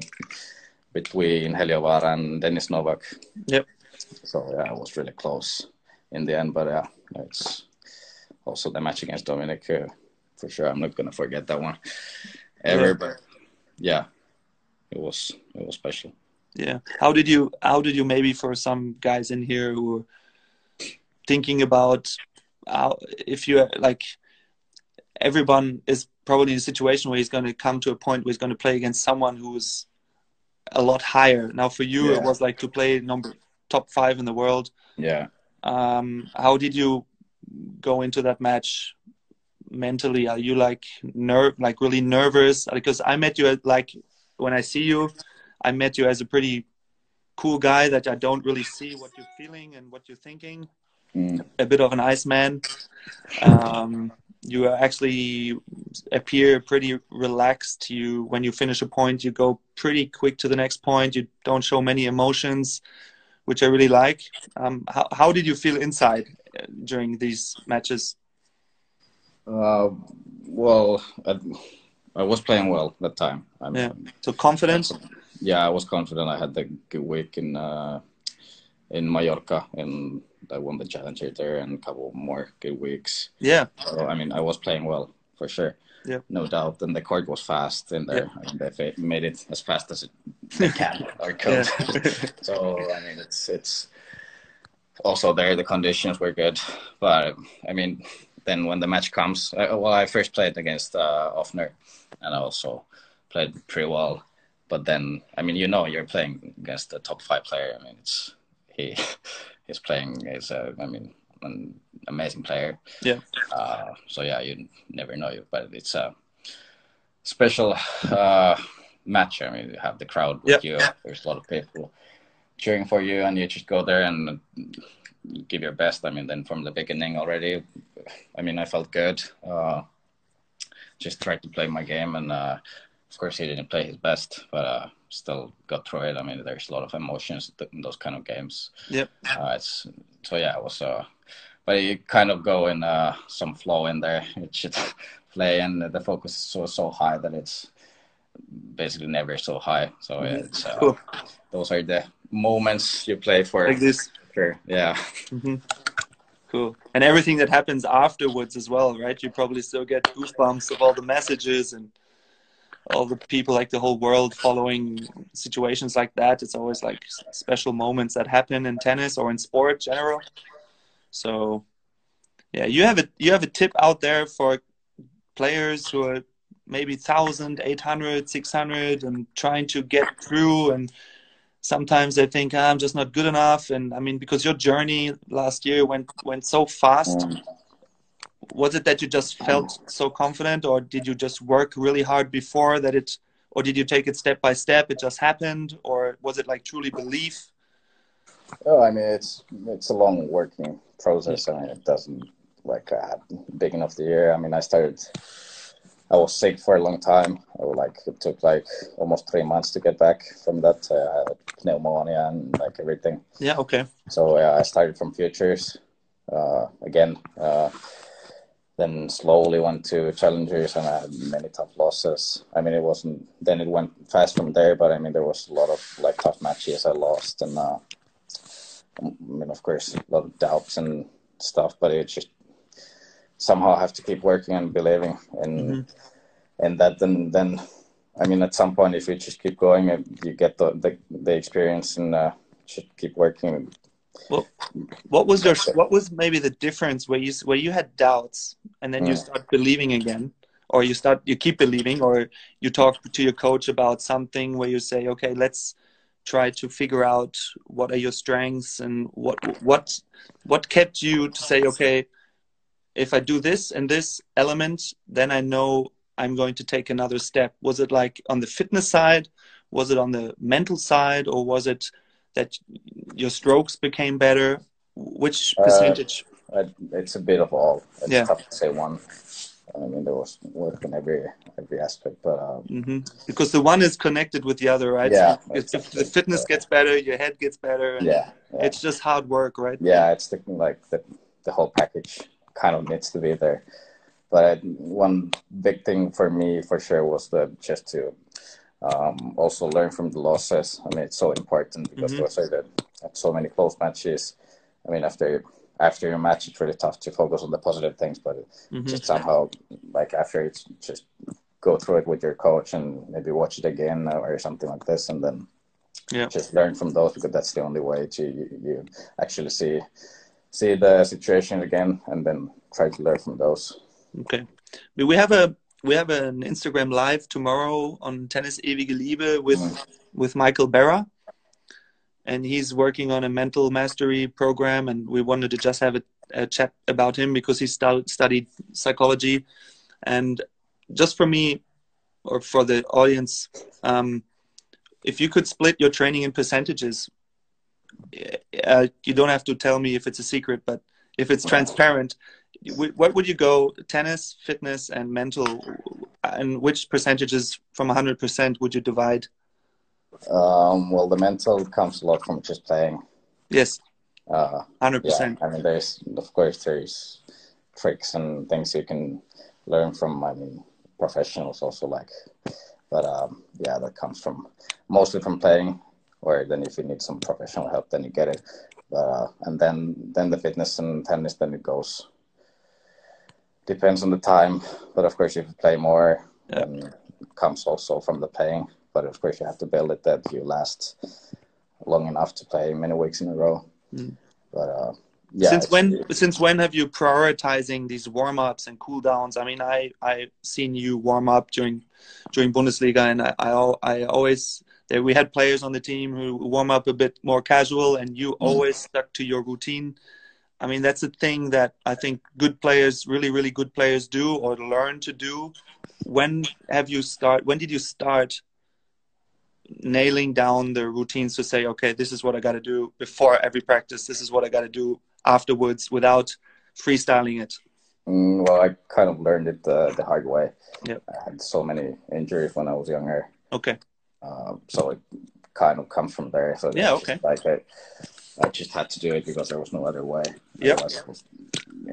[0.95, 3.03] between Heliövaara and Dennis Novak.
[3.47, 3.67] Yep.
[4.25, 5.67] So yeah, it was really close
[6.13, 6.87] in the end, but yeah,
[7.17, 7.65] it's
[8.45, 9.69] also the match against Dominic.
[9.69, 9.87] Uh,
[10.37, 11.79] for sure, I'm not gonna forget that one
[12.65, 12.89] ever.
[12.89, 12.95] Yeah.
[12.95, 13.17] But
[13.79, 14.05] yeah,
[14.91, 16.13] it was it was special.
[16.55, 16.81] Yeah.
[16.99, 20.05] How did you how did you maybe for some guys in here who are
[21.27, 22.15] thinking about
[22.67, 24.03] how if you like
[25.21, 28.31] everyone is probably in a situation where he's going to come to a point where
[28.31, 29.87] he's going to play against someone who's
[30.73, 31.53] a lot higher.
[31.53, 32.17] Now for you, yeah.
[32.19, 33.35] it was like to play number
[33.71, 34.71] top five in the world.
[34.97, 35.29] Yeah.
[35.63, 37.07] Um, how did you
[37.81, 38.95] go into that match
[39.71, 40.29] mentally?
[40.29, 42.67] Are you like nerve, like really nervous?
[42.73, 43.91] Because I met you at like
[44.37, 45.11] when I see you,
[45.65, 46.67] I met you as a pretty
[47.37, 50.69] cool guy that I don't really see what you're feeling and what you're thinking.
[51.15, 51.45] Mm.
[51.59, 52.63] A bit of an iceman.
[53.43, 55.57] Um, you actually
[56.13, 57.91] appear pretty relaxed.
[57.91, 61.17] You when you finish a point, you go pretty quick to the next point.
[61.17, 62.81] You don't show many emotions,
[63.51, 64.21] which I really like.
[64.63, 68.03] Um, how how did you feel inside uh, during these matches?
[69.45, 69.89] Uh,
[70.63, 71.33] well, I,
[72.15, 73.41] I, was playing well that time.
[73.61, 73.93] I'm, yeah.
[74.25, 74.85] So confident.
[75.41, 76.29] Yeah, I was confident.
[76.29, 78.01] I had the good week in uh,
[78.91, 80.23] in Mallorca, and
[80.57, 83.31] I won the challenger there, and a couple more good weeks.
[83.41, 83.65] Yeah.
[83.85, 85.05] So I mean, I was playing well
[85.39, 85.73] for sure.
[86.13, 86.21] Yeah.
[86.29, 86.83] No doubt.
[86.83, 88.27] And the court was fast in there.
[88.27, 88.39] Yeah.
[88.39, 90.13] I mean, they made it as fast as it
[90.59, 91.67] they can or could.
[92.43, 93.89] so I mean, it's it's
[95.05, 95.57] also there.
[95.57, 96.61] The conditions were good,
[96.99, 97.37] but
[97.69, 98.03] I mean,
[98.45, 101.71] then when the match comes, I, well, I first played against uh, Ofner,
[102.21, 102.85] and I also
[103.29, 104.25] played pretty well.
[104.69, 107.77] But then, I mean, you know, you're playing against the top five player.
[107.79, 108.35] I mean, it's
[108.73, 108.97] he
[109.67, 111.75] he's playing is a, I mean, an
[112.09, 112.79] amazing player.
[113.03, 113.21] Yeah.
[113.53, 116.15] Uh, so yeah, you never know, you, but it's a
[117.23, 117.77] special
[118.11, 118.57] uh,
[119.05, 119.43] match.
[119.43, 120.79] I mean, you have the crowd with you.
[121.05, 121.93] There's a lot of people
[122.59, 124.41] cheering for you, and you just go there and
[125.49, 126.05] give your best.
[126.05, 127.63] I mean, then from the beginning already,
[128.37, 129.23] I mean, I felt good.
[129.47, 129.83] Uh,
[130.99, 132.59] just tried to play my game, and uh,
[133.11, 136.17] of course, he didn't play his best, but uh, still got through it.
[136.17, 138.71] I mean, there's a lot of emotions in those kind of games.
[138.89, 139.11] Yep.
[139.29, 139.87] Uh, it's
[140.23, 140.81] so yeah, it was.
[140.83, 141.05] Uh,
[141.67, 144.25] but you kind of go in uh, some flow in there.
[144.37, 144.77] It should
[145.33, 147.71] play, and the focus is so so high that it's
[148.75, 149.93] basically never so high.
[150.01, 150.37] So mm-hmm.
[150.37, 150.99] it's uh, cool.
[151.51, 153.69] those are the moments you play for.
[153.69, 154.11] Like this.
[154.35, 154.59] Sure.
[154.67, 154.95] Yeah.
[155.31, 155.57] Mm-hmm.
[156.51, 156.77] Cool.
[156.95, 159.21] And everything that happens afterwards as well, right?
[159.23, 161.93] You probably still get goosebumps of all the messages and
[162.93, 164.99] all the people, like the whole world following
[165.33, 166.43] situations like that.
[166.43, 167.01] It's always like
[167.31, 170.21] special moments that happen in tennis or in sport general.
[171.13, 171.65] So,
[172.53, 174.61] yeah, you have a you have a tip out there for
[175.37, 176.25] players who are
[176.71, 180.71] maybe 1000 800 600 and trying to get through.
[180.71, 180.93] And
[181.61, 183.71] sometimes they think ah, i'm just not good enough.
[183.71, 187.19] And i mean because your journey last year went went so fast.
[187.19, 187.43] Mm.
[188.53, 192.31] Was it that you just felt so confident or did you just work really hard
[192.31, 193.19] before that it
[193.53, 194.91] or did you take it step by step?
[194.91, 197.51] It just happened or was it like truly belief?
[198.67, 202.23] Oh i mean it's it's a long working process i mean it doesn't
[202.65, 203.17] like uh,
[203.59, 205.01] big enough the year i mean i started
[206.11, 209.71] i was sick for a long time I like it took like almost three months
[209.73, 214.63] to get back from that uh, pneumonia and like everything yeah okay so yeah i
[214.63, 215.77] started from futures
[216.33, 217.71] uh, again uh,
[218.81, 222.45] then slowly went to challengers and I had many tough losses.
[222.57, 225.49] I mean, it wasn't then it went fast from there, but I mean, there was
[225.49, 227.79] a lot of like tough matches I lost, and uh,
[229.03, 231.05] I mean, of course, a lot of doubts and
[231.39, 231.75] stuff.
[231.79, 232.31] But it just
[233.41, 236.67] somehow have to keep working and believing in mm-hmm.
[236.67, 236.99] in that.
[236.99, 237.61] Then then
[238.21, 239.89] I mean, at some point, if you just keep going,
[240.25, 242.33] you get the the, the experience and uh,
[242.67, 243.73] just keep working
[244.29, 244.47] well,
[245.09, 248.93] what was your what was maybe the difference where you where you had doubts and
[248.93, 250.33] then you start believing again,
[250.69, 254.69] or you start you keep believing, or you talk to your coach about something where
[254.69, 255.75] you say, okay, let's
[256.25, 260.01] try to figure out what are your strengths and what what
[260.45, 262.07] what kept you to say, okay,
[263.01, 267.19] if I do this and this element, then I know I'm going to take another
[267.19, 267.55] step.
[267.63, 269.29] Was it like on the fitness side?
[269.71, 271.83] Was it on the mental side, or was it
[272.35, 272.59] that
[273.15, 274.61] your strokes became better?
[274.97, 276.27] Which uh, percentage?
[276.53, 277.83] Uh, it's a bit of all.
[278.03, 278.25] It's yeah.
[278.25, 278.99] tough to say one.
[279.75, 281.21] I mean, there was work in every
[281.57, 282.99] every aspect, but um, mm-hmm.
[283.27, 285.13] because the one is connected with the other, right?
[285.13, 285.39] Yeah.
[285.39, 287.99] So if, if the fitness gets better, your head gets better.
[288.03, 289.79] Yeah, yeah, It's just hard work, right?
[289.81, 291.01] Yeah, it's the, like the
[291.45, 292.13] the whole package
[292.61, 293.65] kind of needs to be there.
[294.31, 298.13] But one big thing for me, for sure, was the just to
[298.83, 300.81] um, also learn from the losses.
[300.85, 302.23] I mean, it's so important because mm-hmm.
[302.23, 302.65] those are the
[303.13, 304.37] so many close matches.
[304.87, 305.45] I mean, after
[305.81, 308.37] after your match, it's really tough to focus on the positive things, but
[308.71, 308.87] mm-hmm.
[308.87, 309.49] just somehow,
[309.93, 311.05] like after it's just
[311.61, 315.09] go through it with your coach and maybe watch it again or something like this,
[315.09, 315.47] and then
[316.13, 316.27] yeah.
[316.27, 318.87] just learn from those because that's the only way to you, you
[319.21, 319.81] actually see
[320.51, 323.81] see the situation again and then try to learn from those.
[324.21, 324.47] Okay,
[324.97, 329.87] we have a we have an Instagram live tomorrow on Tennis Ewige Liebe with mm.
[330.15, 331.07] with Michael Berra
[332.31, 336.03] and he's working on a mental mastery program and we wanted to just have a,
[336.33, 339.45] a chat about him because he st- studied psychology
[340.05, 340.43] and
[340.93, 341.63] just for me
[342.25, 343.49] or for the audience
[343.83, 344.23] um,
[345.05, 347.09] if you could split your training in percentages
[348.65, 350.81] uh, you don't have to tell me if it's a secret but
[351.19, 352.17] if it's transparent
[352.97, 355.65] what would you go tennis fitness and mental
[356.25, 359.27] and which percentages from 100% would you divide
[360.29, 363.01] um, well, the mental comes a lot from just playing.
[363.49, 363.81] Yes.
[364.29, 365.39] Uh, Hundred yeah, percent.
[365.43, 367.21] I mean, there's of course there's
[367.77, 369.23] tricks and things you can
[369.67, 370.23] learn from.
[370.23, 370.63] I mean,
[370.99, 372.11] professionals also like,
[372.91, 374.49] but um, yeah, that comes from
[374.89, 375.81] mostly from playing.
[376.23, 378.43] Or then if you need some professional help, then you get it.
[378.95, 382.09] Uh, and then then the fitness and tennis, then it goes.
[383.67, 384.61] Depends on the time,
[384.95, 386.61] but of course, if you play more, yeah.
[386.61, 386.93] then
[387.37, 390.43] comes also from the playing but of course you have to build it that you
[390.43, 390.97] last
[391.87, 393.65] long enough to play many weeks in a row.
[393.95, 394.17] Mm.
[394.53, 394.93] But uh,
[395.33, 395.51] yeah.
[395.51, 396.05] Since when?
[396.13, 399.37] Since when have you prioritizing these warm ups and cool downs?
[399.37, 401.85] I mean, I I seen you warm up during
[402.33, 406.37] during Bundesliga, and I I, I always there we had players on the team who
[406.37, 408.37] warm up a bit more casual, and you mm.
[408.41, 409.95] always stuck to your routine.
[410.61, 414.35] I mean, that's a thing that I think good players, really, really good players, do
[414.35, 415.55] or learn to do.
[416.05, 417.47] When have you start?
[417.47, 418.43] When did you start
[419.83, 423.39] nailing down the routines to say, okay, this is what I got to do before
[423.45, 424.07] every practice.
[424.07, 426.35] This is what I got to do afterwards without
[426.75, 427.55] freestyling it.
[428.09, 430.51] Mm, well, I kind of learned it the, the hard way.
[430.87, 431.03] Yep.
[431.09, 433.29] I had so many injuries when I was younger.
[433.53, 433.79] Okay.
[434.23, 435.01] Uh, so it
[435.55, 436.57] kind of comes from there.
[436.59, 437.19] So yeah, okay.
[437.23, 437.61] Like I,
[438.43, 440.23] I just had to do it because there was no other way.
[440.59, 440.81] Yep.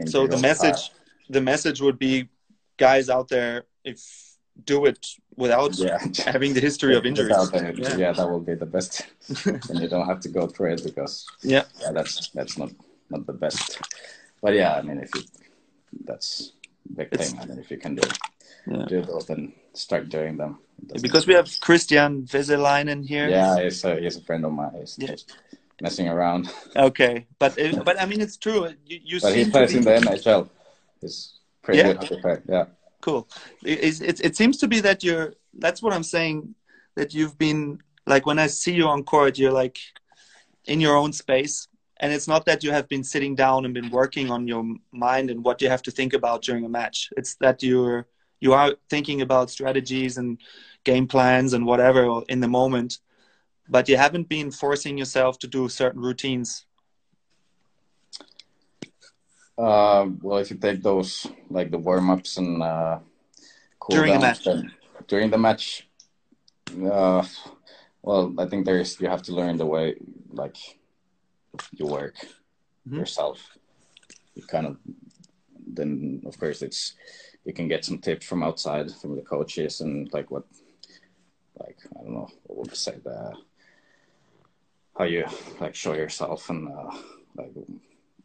[0.07, 0.91] So the message,
[1.29, 2.29] the message would be,
[2.77, 4.27] guys out there, if
[4.65, 5.99] do it without yeah.
[6.25, 7.51] having the history of injuries.
[7.53, 7.95] yeah.
[7.97, 8.11] yeah.
[8.11, 9.05] that will be the best,
[9.45, 12.71] and you don't have to go through it because yeah, yeah, that's that's not
[13.09, 13.79] not the best.
[14.41, 15.21] But yeah, I mean, if you
[16.05, 16.53] that's
[16.95, 17.39] big it's, thing.
[17.39, 18.07] I mean, if you can do
[18.67, 18.85] yeah.
[18.85, 20.59] do those, then start doing them.
[21.01, 23.27] Because we have Kristian Vesalainen here.
[23.27, 24.71] Yeah, he's a, he's a friend of mine.
[24.79, 25.07] He's yeah.
[25.07, 25.35] just
[25.81, 26.51] messing around.
[26.75, 28.69] Okay, but eh, but I mean, it's true.
[28.85, 29.79] You, you but he plays be...
[29.79, 30.49] in the NHL.
[31.01, 31.93] He's pretty yeah.
[31.93, 32.65] good Yeah
[33.07, 33.29] cool.
[33.63, 35.33] It, it, it seems to be that you're.
[35.53, 36.55] That's what I'm saying.
[36.95, 39.77] That you've been like when I see you on court, you're like
[40.65, 43.91] in your own space, and it's not that you have been sitting down and been
[43.91, 47.09] working on your mind and what you have to think about during a match.
[47.15, 48.07] It's that you're
[48.39, 50.39] you are thinking about strategies and
[50.83, 52.99] game plans and whatever in the moment,
[53.69, 56.67] but you haven't been forcing yourself to do certain routines
[59.57, 62.99] uh, well, if you take those like the warm ups and uh,
[63.79, 64.47] cool during the match,
[65.07, 65.87] during the match,
[66.85, 67.25] uh,
[68.03, 69.95] well, I think there's you have to learn the way
[70.29, 70.57] like
[71.71, 72.15] you work
[72.87, 72.99] mm-hmm.
[72.99, 73.57] yourself.
[74.35, 74.77] You kind of
[75.65, 76.93] then of course it's
[77.47, 80.43] you can get some tips from outside from the coaches and like what
[81.59, 83.33] like I don't know what would you say the
[84.97, 85.25] how you
[85.61, 86.91] like show yourself and uh,
[87.35, 87.53] like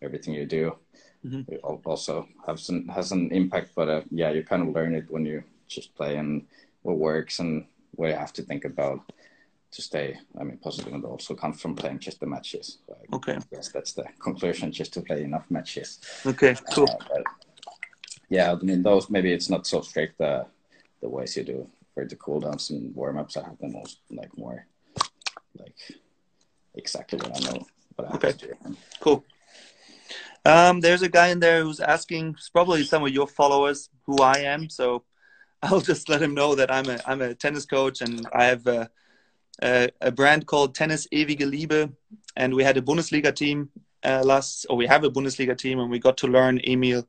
[0.03, 0.77] everything you do
[1.25, 1.55] mm-hmm.
[1.85, 3.71] also has an has an impact.
[3.77, 6.47] But uh, yeah, you kind of learn it when you just play and
[6.83, 9.13] what works and what you have to think about
[9.71, 10.19] to stay.
[10.39, 12.79] I mean, positive and also come from playing just the matches.
[12.87, 13.39] So okay.
[13.53, 14.73] Yes, that's the conclusion.
[14.73, 16.01] Just to play enough matches.
[16.27, 16.57] Okay.
[16.75, 16.89] Cool.
[16.91, 17.23] Uh,
[18.33, 20.19] yeah, I mean, those maybe it's not so strict.
[20.19, 20.45] Uh,
[21.03, 24.37] the ways you do for the cooldowns and warm ups, I have the most like
[24.39, 24.67] more
[25.59, 25.77] like
[26.75, 27.67] exactly what I know.
[27.95, 28.33] What I okay.
[29.01, 29.23] Cool.
[30.47, 34.39] Um, there's a guy in there who's asking, probably some of your followers, who I
[34.39, 34.71] am.
[34.71, 35.05] So
[35.63, 38.67] I'll just let him know that I'm a I'm a tennis coach and I have
[38.67, 38.89] a,
[39.63, 41.93] a, a brand called Tennis Ewige Liebe,
[42.37, 43.69] and we had a Bundesliga team
[44.03, 47.07] uh, last, or we have a Bundesliga team, and we got to learn Emil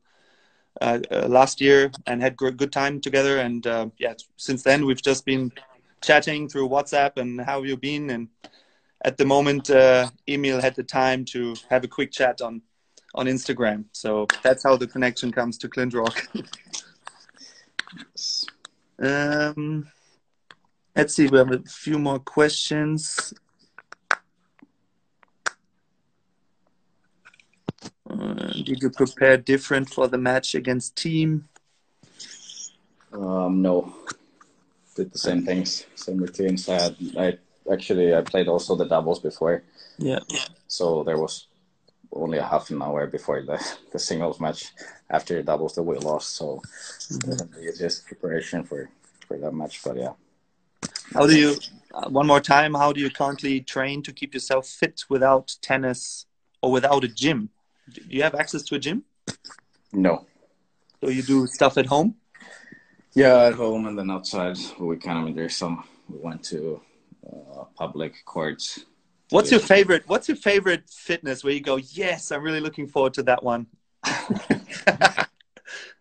[0.84, 3.38] uh, uh, last year and had good, good time together.
[3.38, 5.54] And uh, yeah, since then we've just been
[6.02, 8.10] chatting through WhatsApp and how have you been?
[8.10, 8.28] And
[9.06, 12.62] at the moment, uh, Emil had the time to have a quick chat on
[13.16, 13.86] on Instagram.
[13.92, 16.28] So that's how the connection comes to Clint Rock.
[19.00, 19.88] um,
[20.96, 23.34] let's see, we have a few more questions.
[28.16, 31.44] Did you prepare different for the match against Thiem?
[33.14, 33.94] Um, no,
[34.96, 36.68] did the same things, same routines.
[36.68, 37.38] I had, I
[37.72, 39.64] actually I played also the doubles before.
[39.98, 40.20] Yeah.
[40.68, 41.48] So there was
[42.12, 43.60] only a half an hour before the,
[43.92, 44.72] the singles match
[45.10, 46.36] after the doubles that we lost.
[46.36, 46.62] So
[47.12, 47.54] mm-hmm.
[47.62, 48.90] it's just preparation for
[49.28, 49.84] for that match.
[49.84, 50.14] But yeah.
[51.14, 51.58] How do you?
[51.94, 52.74] Uh, one more time.
[52.74, 56.26] How do you currently train to keep yourself fit without tennis
[56.62, 57.50] or without a gym?
[57.92, 59.04] Do you have access to a gym?
[59.92, 60.26] No.
[61.02, 62.16] So you do stuff at home?
[63.14, 64.58] Yeah, at home and then outside.
[64.80, 65.84] We kind of mean there's some.
[66.10, 66.82] We went to
[67.26, 68.86] uh, public courts.
[69.30, 70.04] What's your favorite?
[70.08, 71.78] What's your favorite fitness where you go?
[71.78, 73.68] Yes, I'm really looking forward to that one.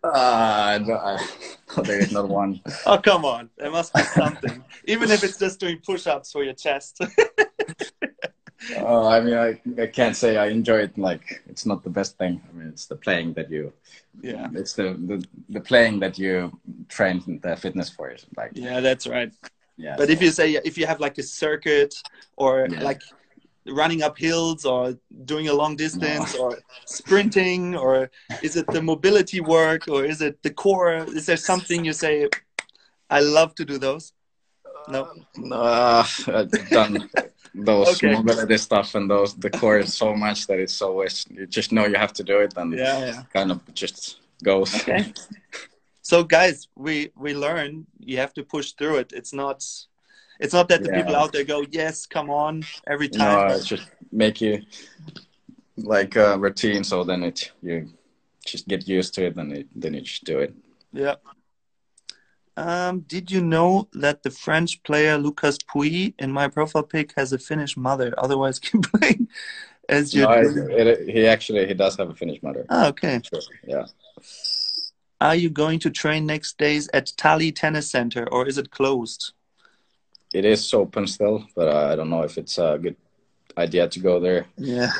[0.03, 0.79] uh,
[1.83, 2.61] there is not one.
[2.85, 3.49] Oh come on!
[3.57, 7.01] There must be something, even if it's just doing push-ups for your chest.
[8.77, 10.97] Oh, I mean, I, I can't say I enjoy it.
[10.97, 12.41] Like, it's not the best thing.
[12.49, 13.73] I mean, it's the playing that you,
[14.21, 16.57] yeah, it's the the, the playing that you
[16.89, 18.09] train the fitness for.
[18.09, 18.25] it.
[18.37, 19.31] Like, yeah, that's right.
[19.77, 19.95] Yeah.
[19.97, 20.13] But so.
[20.13, 21.95] if you say if you have like a circuit
[22.37, 22.83] or yeah.
[22.83, 23.01] like
[23.65, 26.41] running up hills or doing a long distance no.
[26.41, 31.05] or sprinting or is it the mobility work or is it the core?
[31.07, 32.29] Is there something you say?
[33.09, 34.13] I love to do those.
[34.87, 35.13] No.
[35.51, 37.09] Uh, I've done
[37.55, 38.13] those okay.
[38.13, 41.85] mobility stuff and those the core is so much that it's always you just know
[41.85, 43.23] you have to do it and yeah, yeah.
[43.31, 44.73] kind of just goes.
[44.75, 45.13] Okay.
[46.01, 49.13] so guys, we we learn you have to push through it.
[49.13, 49.63] It's not
[50.39, 50.97] it's not that the yeah.
[50.97, 53.47] people out there go, yes, come on, every time.
[53.47, 54.61] No, it's just make you
[55.77, 57.89] like a routine so then it you
[58.45, 60.53] just get used to it and it, then you just do it.
[60.91, 61.15] Yeah.
[62.55, 67.33] Um, did you know that the French player Lucas Pouille in my profile pic has
[67.33, 68.13] a Finnish mother?
[68.17, 69.27] Otherwise, keep playing
[69.89, 70.27] as your.
[70.27, 72.65] No, it, it, he actually he does have a Finnish mother.
[72.69, 73.21] Oh, okay.
[73.23, 73.41] Sure.
[73.67, 73.85] Yeah.
[75.19, 79.33] Are you going to train next days at Tali Tennis Center, or is it closed?
[80.33, 82.97] It is open still, but uh, I don't know if it's a good
[83.57, 84.47] idea to go there.
[84.57, 84.91] Yeah.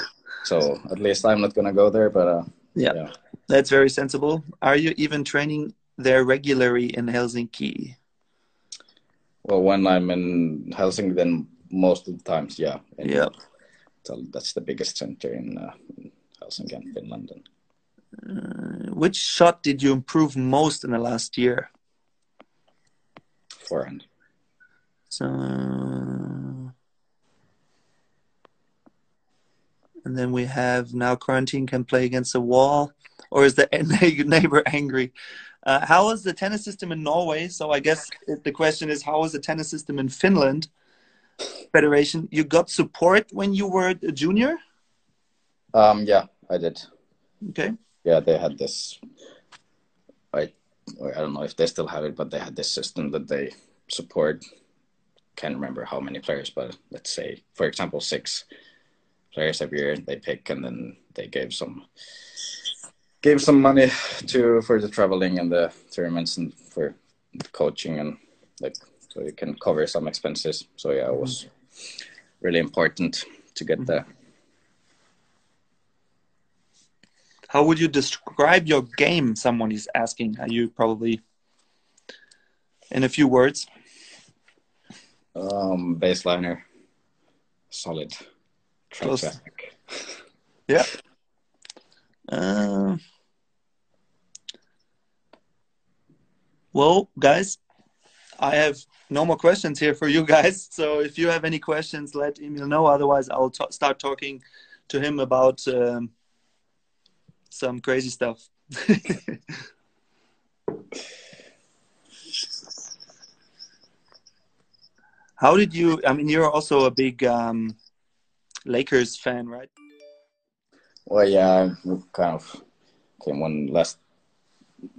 [0.44, 2.44] So at least I'm not gonna go there, but uh,
[2.76, 2.94] yeah.
[2.96, 3.12] yeah,
[3.48, 4.44] that's very sensible.
[4.62, 7.96] Are you even training there regularly in Helsinki?
[9.44, 12.80] Well, when I'm in Helsinki, then most of the times, yeah.
[12.98, 13.30] yeah.
[14.32, 17.32] That's the biggest center in, uh, in Helsinki and Finland.
[18.30, 21.72] Uh, which shot did you improve most in the last year?
[23.50, 24.06] Forehand.
[25.10, 26.74] So, and
[30.06, 32.92] then we have now quarantine can play against a wall,
[33.32, 33.68] or is the
[34.26, 35.14] neighbor angry?
[35.66, 37.48] Uh, how is the tennis system in Norway?
[37.48, 40.68] So I guess the question is, how is the tennis system in Finland?
[41.72, 44.58] Federation, you got support when you were a junior?
[45.74, 46.82] Um, yeah, I did.
[47.50, 47.74] Okay.
[48.04, 49.00] Yeah, they had this.
[50.34, 50.52] I,
[51.04, 53.54] I don't know if they still have it, but they had this system that they
[53.88, 54.46] support.
[55.36, 58.46] Can't remember how many players, but let's say, for example, six
[59.34, 61.86] players every year they pick, and then they gave some
[63.24, 63.90] gave some money
[64.28, 66.94] to for the traveling and the tournaments and for
[67.54, 68.18] coaching and
[68.62, 68.76] like
[69.08, 70.68] so you can cover some expenses.
[70.76, 71.48] So yeah, it was
[72.42, 74.06] really important to get there.
[77.48, 79.36] How would you describe your game?
[79.36, 80.40] Someone is asking.
[80.40, 81.22] Are you probably
[82.92, 83.68] in a few words?
[85.36, 86.62] Um, baseliner,
[87.70, 88.14] solid,
[88.90, 89.78] traffic.
[90.68, 90.84] Yeah.
[92.32, 92.96] Uh,
[96.74, 97.60] Well, guys,
[98.40, 98.78] I have
[99.12, 100.70] no more questions here for you guys.
[100.80, 102.88] So if you have any questions, let Emil know.
[102.88, 104.42] Otherwise, I'll start talking
[104.88, 106.10] to him about um,
[107.50, 108.50] some crazy stuff.
[115.36, 116.02] How did you?
[116.08, 117.76] I mean, you're also a big um,
[118.66, 119.70] Lakers fan, right?
[121.06, 121.76] Well, yeah,
[122.14, 122.64] kind of
[123.24, 124.00] came one last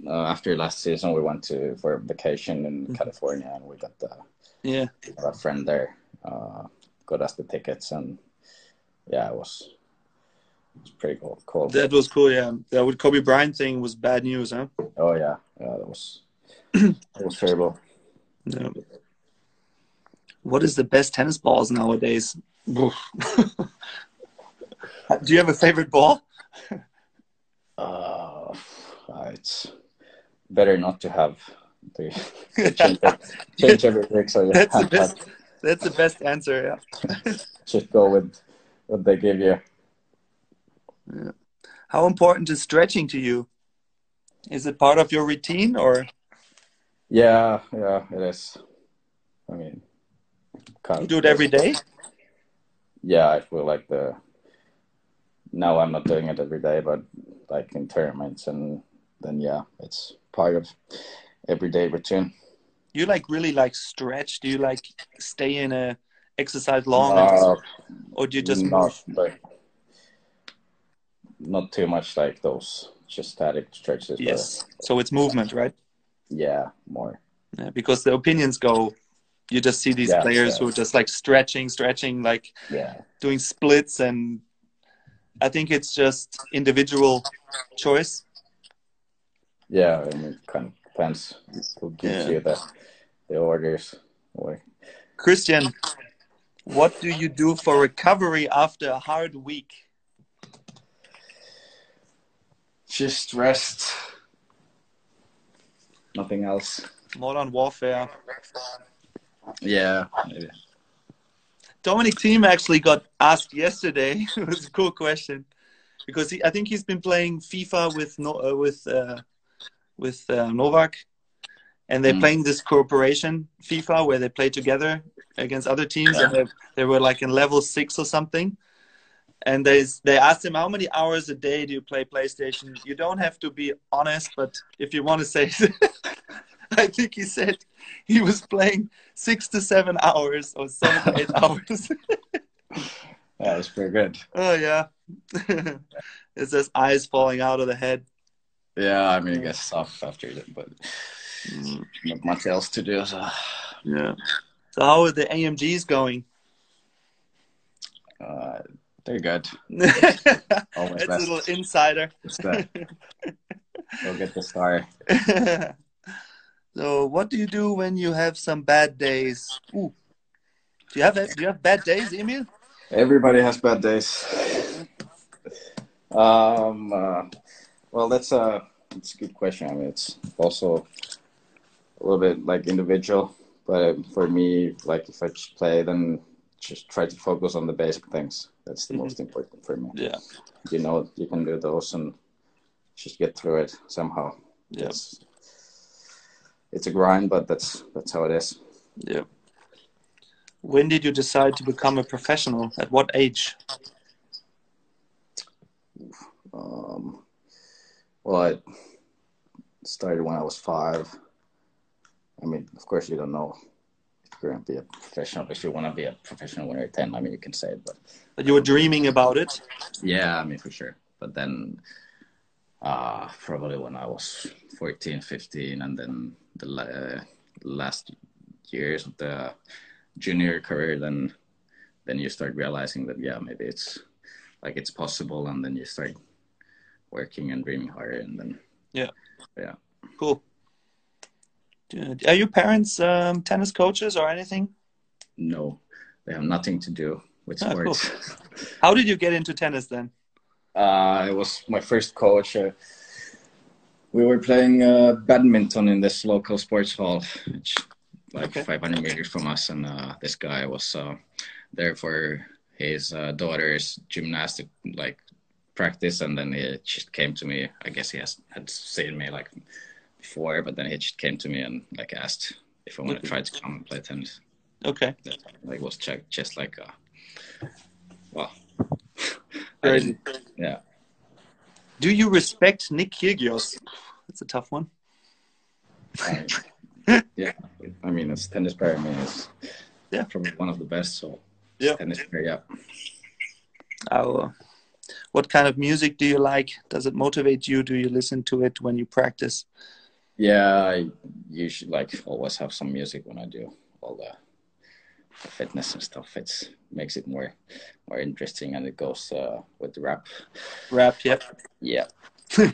[0.07, 2.95] uh, after last season, we went to for vacation in mm-hmm.
[2.95, 4.09] California, and we got the
[4.63, 4.85] yeah
[5.17, 6.63] a friend there uh,
[7.05, 8.17] got us the tickets, and
[9.07, 9.69] yeah, it was
[10.75, 11.41] it was pretty cool.
[11.45, 11.69] Cool.
[11.69, 12.31] That was cool.
[12.31, 14.67] Yeah, that with Kobe Bryant thing was bad news, huh?
[14.97, 16.21] Oh yeah, yeah, that was
[16.73, 17.79] that was terrible.
[18.45, 18.69] Yeah.
[20.43, 22.37] What is the best tennis balls nowadays?
[22.67, 22.91] Do
[25.25, 26.21] you have a favorite ball?
[27.77, 28.34] uh,
[29.07, 29.67] Uh, it's
[30.49, 31.37] better not to have
[31.95, 32.11] to,
[32.71, 32.99] change,
[33.57, 34.29] change every week.
[34.29, 35.17] So that's the best.
[35.61, 36.79] That's the best answer.
[37.07, 37.33] Yeah.
[37.65, 38.35] Just go with
[38.87, 39.59] what they give you.
[41.13, 41.31] Yeah.
[41.87, 43.47] How important is stretching to you?
[44.51, 46.07] Is it part of your routine or?
[47.09, 48.57] Yeah, yeah, it is.
[49.51, 49.81] I mean,
[50.83, 51.75] can you do it every day.
[53.03, 54.15] Yeah, I feel like the.
[55.51, 57.03] Now I'm not doing it every day, but
[57.49, 58.81] like in tournaments, and
[59.21, 60.67] then yeah, it's part of
[61.47, 62.33] everyday routine.
[62.93, 64.39] You like really like stretch?
[64.39, 64.81] Do you like
[65.19, 65.97] stay in a
[66.37, 67.55] exercise long, uh,
[68.13, 69.41] or do you just not like
[71.39, 74.19] not too much like those just static stretches?
[74.19, 74.63] Yes.
[74.63, 75.73] But, so it's movement, right?
[76.29, 77.19] Yeah, more.
[77.57, 78.95] Yeah, because the opinions go.
[79.51, 80.59] You just see these yeah, players yeah.
[80.59, 82.95] who are just like stretching, stretching, like yeah.
[83.21, 84.41] doing splits, and
[85.39, 87.23] I think it's just individual
[87.77, 88.25] choice.
[89.69, 91.35] Yeah, I mean, kind of depends
[91.79, 92.59] who gives you the
[93.27, 93.95] the orders.
[94.33, 94.61] Or...
[95.17, 95.73] Christian,
[96.63, 99.71] what do you do for recovery after a hard week?
[102.89, 103.93] Just rest.
[106.15, 106.81] Nothing else.
[107.17, 108.09] Modern warfare.
[109.61, 110.49] Yeah, maybe.
[111.83, 114.25] Dominic Thiem actually got asked yesterday.
[114.37, 115.45] it was a cool question
[116.07, 119.17] because he, I think he's been playing FIFA with no, uh, with uh,
[119.97, 120.97] with uh, Novak,
[121.89, 122.19] and they're mm.
[122.19, 125.03] playing this cooperation FIFA where they play together
[125.37, 126.25] against other teams, yeah.
[126.25, 128.57] and they, they were like in level six or something.
[129.45, 132.73] And they they asked him how many hours a day do you play PlayStation?
[132.83, 135.51] You don't have to be honest, but if you want to say,
[136.71, 137.57] I think he said
[138.05, 141.91] he was playing six to seven hours or seven to eight hours.
[143.39, 144.17] that was pretty good.
[144.33, 144.87] Oh yeah,
[146.35, 148.05] it's just eyes falling out of the head.
[148.75, 150.67] Yeah, I mean, I guess off after it, but
[151.47, 151.85] mm.
[152.03, 153.05] not much else to do.
[153.05, 153.25] So
[153.83, 154.15] yeah.
[154.71, 156.25] So how are the AMGs going?
[158.19, 158.59] Uh,
[159.05, 159.47] they're good.
[159.69, 162.11] It's a little insider.
[164.03, 164.87] Go get the star.
[166.75, 169.47] so, what do you do when you have some bad days?
[169.73, 169.93] Ooh.
[170.91, 172.45] Do you have do you have bad days, Emil?
[172.91, 174.25] Everybody has bad days.
[176.11, 176.91] Um.
[176.91, 177.23] Uh,
[177.95, 179.69] well, that's a it's a good question.
[179.69, 180.85] I mean, it's also
[181.99, 183.33] a little bit like individual,
[183.65, 186.19] but for me, like if I just play, then
[186.59, 188.49] just try to focus on the basic things.
[188.65, 189.03] That's the mm-hmm.
[189.03, 189.91] most important for me.
[189.93, 190.17] Yeah,
[190.71, 192.13] you know, you can do those and
[192.97, 194.35] just get through it somehow.
[194.71, 195.21] Yeah, it's,
[196.73, 198.59] it's a grind, but that's that's how it is.
[198.97, 199.23] Yeah.
[200.59, 202.73] When did you decide to become a professional?
[202.77, 203.55] At what age?
[206.53, 207.24] Um,
[208.25, 208.57] well, I
[209.85, 211.07] started when I was five.
[212.41, 213.55] I mean, of course, you don't know
[214.25, 215.47] if you're going to be a professional.
[215.49, 217.69] If you want to be a professional when you're 10, I mean, you can say
[217.69, 217.95] it, but.
[218.35, 219.61] But you were dreaming about it?
[220.01, 220.97] Yeah, I mean, for sure.
[221.19, 221.79] But then,
[222.81, 224.47] uh, probably when I was
[224.79, 227.23] 14, 15, and then the uh,
[227.63, 228.11] last
[228.71, 229.53] years of the
[230.17, 231.33] junior career, then
[232.05, 233.99] then you start realizing that yeah, maybe it's
[234.61, 236.15] like it's possible, and then you start
[237.15, 238.59] working and dreaming harder and then
[238.95, 239.11] yeah.
[239.57, 239.75] Yeah.
[240.19, 240.41] Cool.
[241.89, 244.69] Dude, are your parents um, tennis coaches or anything?
[245.37, 245.79] No.
[246.25, 248.09] They have nothing to do with ah, sports.
[248.09, 248.67] Cool.
[248.81, 250.11] how did you get into tennis then?
[250.73, 252.55] Uh, it was my first coach.
[252.55, 252.71] Uh,
[254.11, 257.75] we were playing uh, badminton in this local sports hall which
[258.33, 258.63] like okay.
[258.63, 259.69] 500 meters from us.
[259.69, 261.15] And uh, this guy was uh,
[261.73, 262.45] there for
[262.77, 265.17] his uh, daughter's gymnastic like
[265.75, 267.69] practice, and then he just came to me.
[267.83, 269.51] I guess he has had seen me like
[270.17, 272.53] before, but then he just came to me and like asked
[272.85, 274.39] if I want to try to come and play tennis.
[274.83, 275.15] Okay.
[275.23, 277.67] That, like was checked just like uh,
[278.31, 278.51] well.
[280.57, 280.79] yeah.
[281.99, 283.77] Do you respect Nick Kyrgios?
[284.27, 284.89] That's a tough one.
[287.35, 287.51] yeah,
[288.03, 289.49] I mean, as tennis player, I mean, it's
[290.11, 291.17] yeah, probably one of the best.
[291.17, 291.39] So
[291.79, 292.77] yeah, tennis player, yeah.
[294.11, 294.53] I'll
[295.35, 296.69] what kind of music do you like?
[296.87, 297.83] Does it motivate you?
[297.83, 299.65] Do you listen to it when you practice?
[300.37, 301.09] Yeah, I
[301.49, 304.31] usually like always have some music when I do all the
[305.35, 306.37] fitness and stuff.
[306.37, 307.53] It makes it more
[308.07, 310.25] more interesting, and it goes uh, with the rap.
[310.89, 311.43] Rap, yep.
[311.81, 312.05] Yeah.
[312.57, 312.67] uh,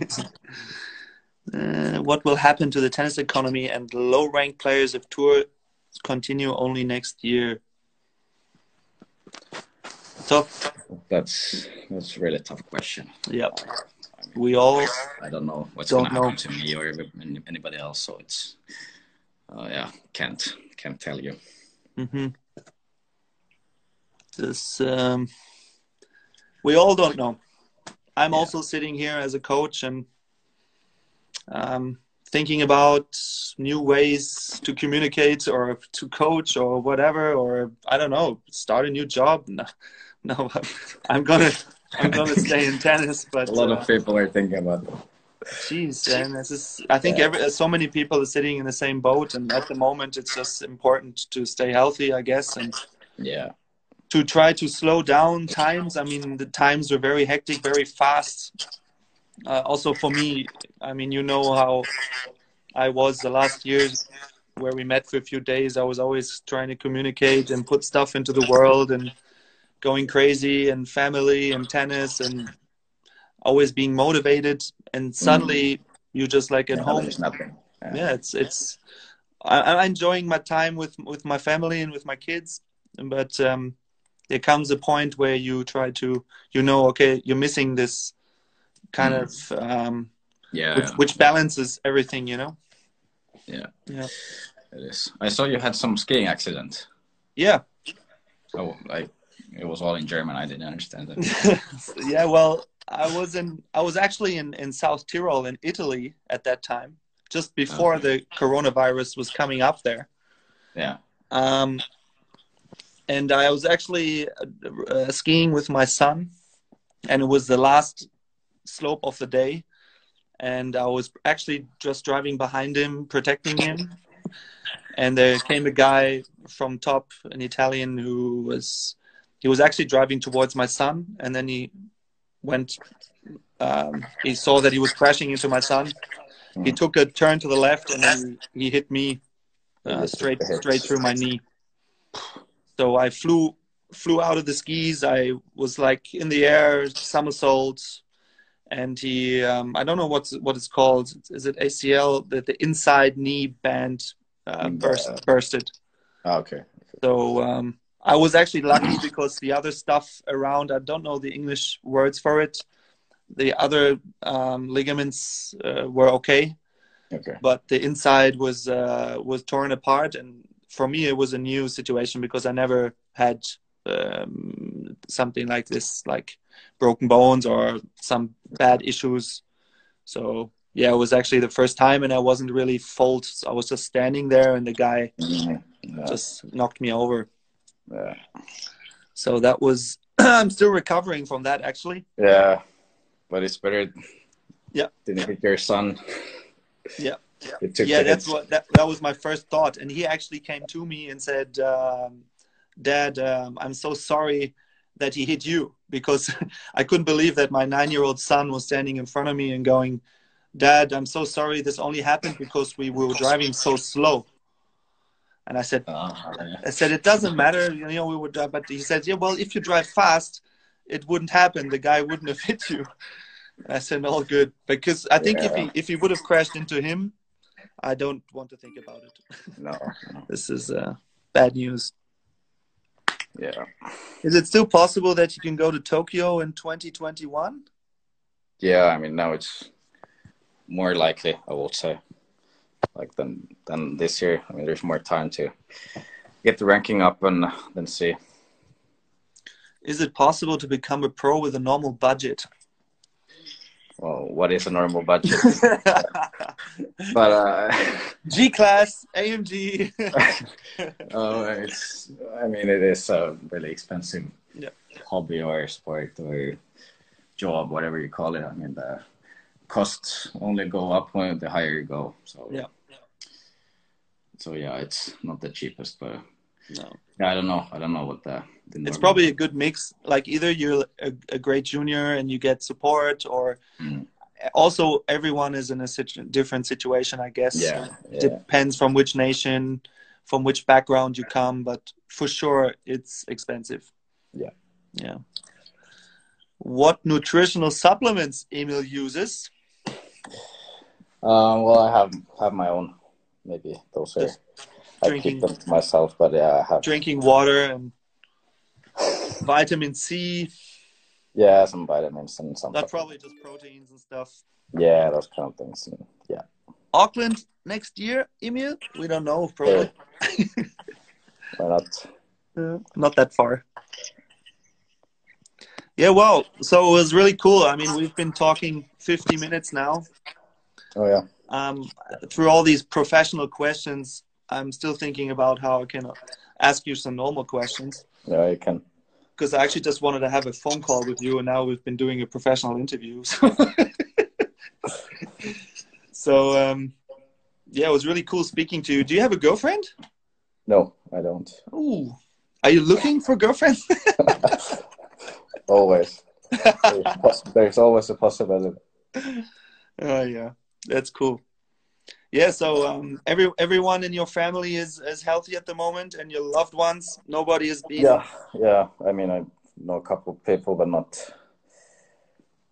[2.10, 5.46] what will happen to the tennis economy and low-ranked players if tour
[6.04, 7.62] continue only next year?
[10.28, 10.74] Tough.
[11.10, 13.10] That's that's a really tough question.
[13.30, 13.60] Yep.
[14.36, 14.86] we all.
[15.22, 16.94] I don't know what's going to happen to me or
[17.48, 18.58] anybody else, so it's.
[19.50, 21.36] Uh, yeah, can't can't tell you.
[21.98, 22.28] Mm-hmm.
[24.38, 25.28] This um,
[26.64, 27.38] we all don't know.
[28.16, 28.38] I'm yeah.
[28.38, 30.06] also sitting here as a coach and
[31.50, 31.98] um,
[32.32, 33.18] thinking about
[33.58, 38.90] new ways to communicate or to coach or whatever, or I don't know, start a
[38.90, 39.48] new job.
[40.24, 40.50] No,
[41.10, 41.52] I'm gonna
[41.94, 43.26] I'm gonna stay in tennis.
[43.32, 44.86] But a lot uh, of people are thinking about.
[44.86, 44.94] That.
[45.46, 47.26] Jeez, and this is, I think yeah.
[47.26, 50.36] every, so many people are sitting in the same boat, and at the moment, it's
[50.36, 52.72] just important to stay healthy, I guess, and
[53.18, 53.50] yeah,
[54.10, 55.98] to try to slow down times.
[55.98, 58.80] I mean, the times are very hectic, very fast.
[59.48, 60.46] Uh, also for me,
[60.80, 61.84] I mean, you know how
[62.76, 64.08] I was the last years
[64.58, 65.76] where we met for a few days.
[65.76, 69.12] I was always trying to communicate and put stuff into the world and
[69.82, 72.50] going crazy and family and tennis and
[73.42, 74.64] always being motivated.
[74.94, 75.80] And suddenly mm.
[76.14, 77.10] you just like at yeah, home.
[77.20, 77.56] nothing.
[77.82, 77.96] Yeah.
[77.96, 78.12] yeah.
[78.12, 78.78] it's it's
[79.44, 82.62] I, am enjoying my time with with my family and with my kids
[83.04, 83.76] but um
[84.30, 88.14] there comes a point where you try to you know okay you're missing this
[88.92, 89.22] kind mm.
[89.24, 90.10] of um
[90.54, 90.76] yeah.
[90.76, 92.58] which, which, balances everything you know?
[93.46, 93.68] Yeah.
[93.86, 94.08] Yeah.
[94.74, 95.12] It is.
[95.22, 96.88] I saw you had some skiing accident.
[97.36, 97.60] Yeah.
[98.54, 99.10] Oh like
[99.58, 101.60] it was all in german i didn't understand it
[102.06, 106.44] yeah well I was in I was actually in in South Tyrol in Italy at
[106.44, 106.98] that time,
[107.30, 108.18] just before okay.
[108.18, 110.10] the coronavirus was coming up there.
[110.76, 110.98] Yeah.
[111.32, 111.80] Um,
[113.08, 116.32] and I was actually uh, uh, skiing with my son,
[117.08, 118.10] and it was the last
[118.66, 119.64] slope of the day,
[120.40, 123.96] and I was actually just driving behind him, protecting him,
[124.98, 128.96] and there came a guy from top, an Italian who was
[129.42, 131.72] he was actually driving towards my son, and then he
[132.42, 132.80] went.
[133.60, 135.94] Um, he saw that he was crashing into my son.
[136.64, 139.22] He took a turn to the left and then he hit me
[139.86, 141.42] uh, straight straight through my knee.
[142.78, 143.56] So I flew
[143.94, 145.04] flew out of the skis.
[145.04, 148.04] I was like in the air, somersaults,
[148.70, 151.12] and he um, I don't know what's what it's called.
[151.30, 152.28] Is it ACL?
[152.30, 154.04] The the inside knee band
[154.48, 155.72] uh, burst bursted.
[156.26, 156.62] Oh, okay.
[157.04, 161.34] So um, I was actually lucky because the other stuff around, I don't know the
[161.34, 162.58] English words for it.
[163.36, 166.56] The other um, ligaments uh, were okay,
[167.14, 171.38] okay, but the inside was uh, was torn apart, and for me it was a
[171.38, 173.46] new situation because I never had
[173.86, 176.38] um, something like this, like
[176.78, 179.44] broken bones or some bad issues.
[180.04, 183.32] So yeah, it was actually the first time, and I wasn't really fault.
[183.48, 185.56] I was just standing there, and the guy mm-hmm.
[185.84, 186.06] yeah.
[186.06, 187.30] just knocked me over.
[187.90, 188.16] Yeah.
[189.14, 192.06] So that was I'm still recovering from that actually.
[192.18, 192.62] Yeah,
[193.30, 193.94] but it's better.
[194.74, 194.88] Yeah.
[195.06, 196.00] Didn't hit your son.
[196.98, 197.16] Yeah.
[197.42, 200.86] Yeah, yeah that's what that, that was my first thought, and he actually came to
[200.86, 202.24] me and said, um,
[202.80, 204.54] "Dad, um, I'm so sorry
[204.98, 206.30] that he hit you because
[206.76, 210.02] I couldn't believe that my nine-year-old son was standing in front of me and going,
[210.56, 211.62] Dad, I'm so sorry.
[211.62, 214.26] This only happened because we were driving so slow."
[215.48, 216.56] And I said, oh, yeah.
[216.66, 218.38] I said it doesn't matter, you know, we would.
[218.38, 220.42] Uh, but he said, yeah, well, if you drive fast,
[220.86, 221.70] it wouldn't happen.
[221.70, 222.86] The guy wouldn't have hit you.
[223.66, 225.46] And I said, all good, because I think yeah.
[225.46, 227.14] if he if he would have crashed into him,
[227.84, 229.38] I don't want to think about it.
[229.58, 229.72] No,
[230.14, 230.24] no.
[230.30, 230.96] this is uh,
[231.34, 231.94] bad news.
[233.40, 233.66] Yeah.
[234.24, 237.64] Is it still possible that you can go to Tokyo in 2021?
[238.60, 239.70] Yeah, I mean now it's
[240.68, 242.00] more likely, I would say
[242.96, 244.42] like than than this year.
[244.50, 245.52] I mean, there's more time to
[246.44, 248.16] get the ranking up and then see.
[249.82, 252.46] Is it possible to become a pro with a normal budget?
[253.98, 255.40] Well, what is a normal budget?
[257.14, 257.72] but uh,
[258.28, 259.94] G class, AMG.
[261.14, 262.12] oh, it's.
[262.42, 264.26] I mean, it is a really expensive
[264.56, 264.70] yeah.
[265.08, 266.58] hobby or sport or
[267.38, 268.44] job, whatever you call it.
[268.44, 269.02] I mean, the
[269.76, 272.14] costs only go up when the higher you go.
[272.26, 272.70] So yeah
[274.42, 276.20] so yeah, it's not the cheapest, but
[276.76, 276.92] no.
[277.20, 277.66] Yeah, I don't know.
[277.72, 278.44] I don't know what the.
[278.70, 279.94] the it's probably a good mix.
[280.04, 284.08] Like either you're a, a great junior and you get support, or mm.
[284.54, 287.20] also everyone is in a situ- different situation.
[287.20, 287.56] I guess.
[287.56, 288.20] Yeah, yeah.
[288.20, 289.82] Depends from which nation,
[290.26, 293.92] from which background you come, but for sure it's expensive.
[294.34, 294.54] Yeah.
[294.94, 295.18] Yeah.
[296.58, 299.50] What nutritional supplements Emil uses?
[301.24, 302.96] Um, well, I have have my own.
[303.46, 304.30] Maybe those are.
[305.04, 307.92] I keep them myself, but yeah, I have drinking water and
[309.42, 310.50] vitamin C.
[311.34, 312.72] Yeah, some vitamins and some.
[312.72, 314.44] That's probably just proteins and stuff.
[314.78, 315.90] Yeah, those kind of things.
[316.30, 316.42] Yeah.
[316.94, 318.76] Auckland next year, Emil?
[319.00, 319.92] We don't know, probably.
[320.38, 320.46] Yeah.
[321.58, 322.06] Why not?
[322.58, 323.66] Uh, not that far.
[326.02, 327.62] Yeah, well, so it was really cool.
[327.62, 330.04] I mean, we've been talking 50 minutes now.
[330.96, 331.22] Oh, yeah.
[331.50, 331.92] Um,
[332.28, 336.10] through all these professional questions, I'm still thinking about how I can
[336.60, 338.06] ask you some normal questions.
[338.26, 338.82] Yeah, you can.
[339.38, 341.84] Because I actually just wanted to have a phone call with you, and now we've
[341.84, 343.24] been doing a professional interview.
[343.24, 343.56] So,
[346.12, 346.94] so um,
[347.70, 349.04] yeah, it was really cool speaking to you.
[349.04, 349.84] Do you have a girlfriend?
[350.66, 351.48] No, I don't.
[351.72, 352.16] Ooh,
[352.64, 353.78] are you looking for girlfriend?
[355.72, 356.24] always.
[356.52, 358.78] There's, there's, always a possibility.
[360.02, 360.52] Oh yeah,
[360.88, 361.42] that's cool.
[362.32, 366.32] Yeah, so um, every everyone in your family is is healthy at the moment, and
[366.32, 367.20] your loved ones.
[367.28, 368.04] Nobody is being.
[368.04, 368.88] Yeah, yeah.
[369.06, 369.44] I mean, I
[369.78, 371.18] know a couple of people, but not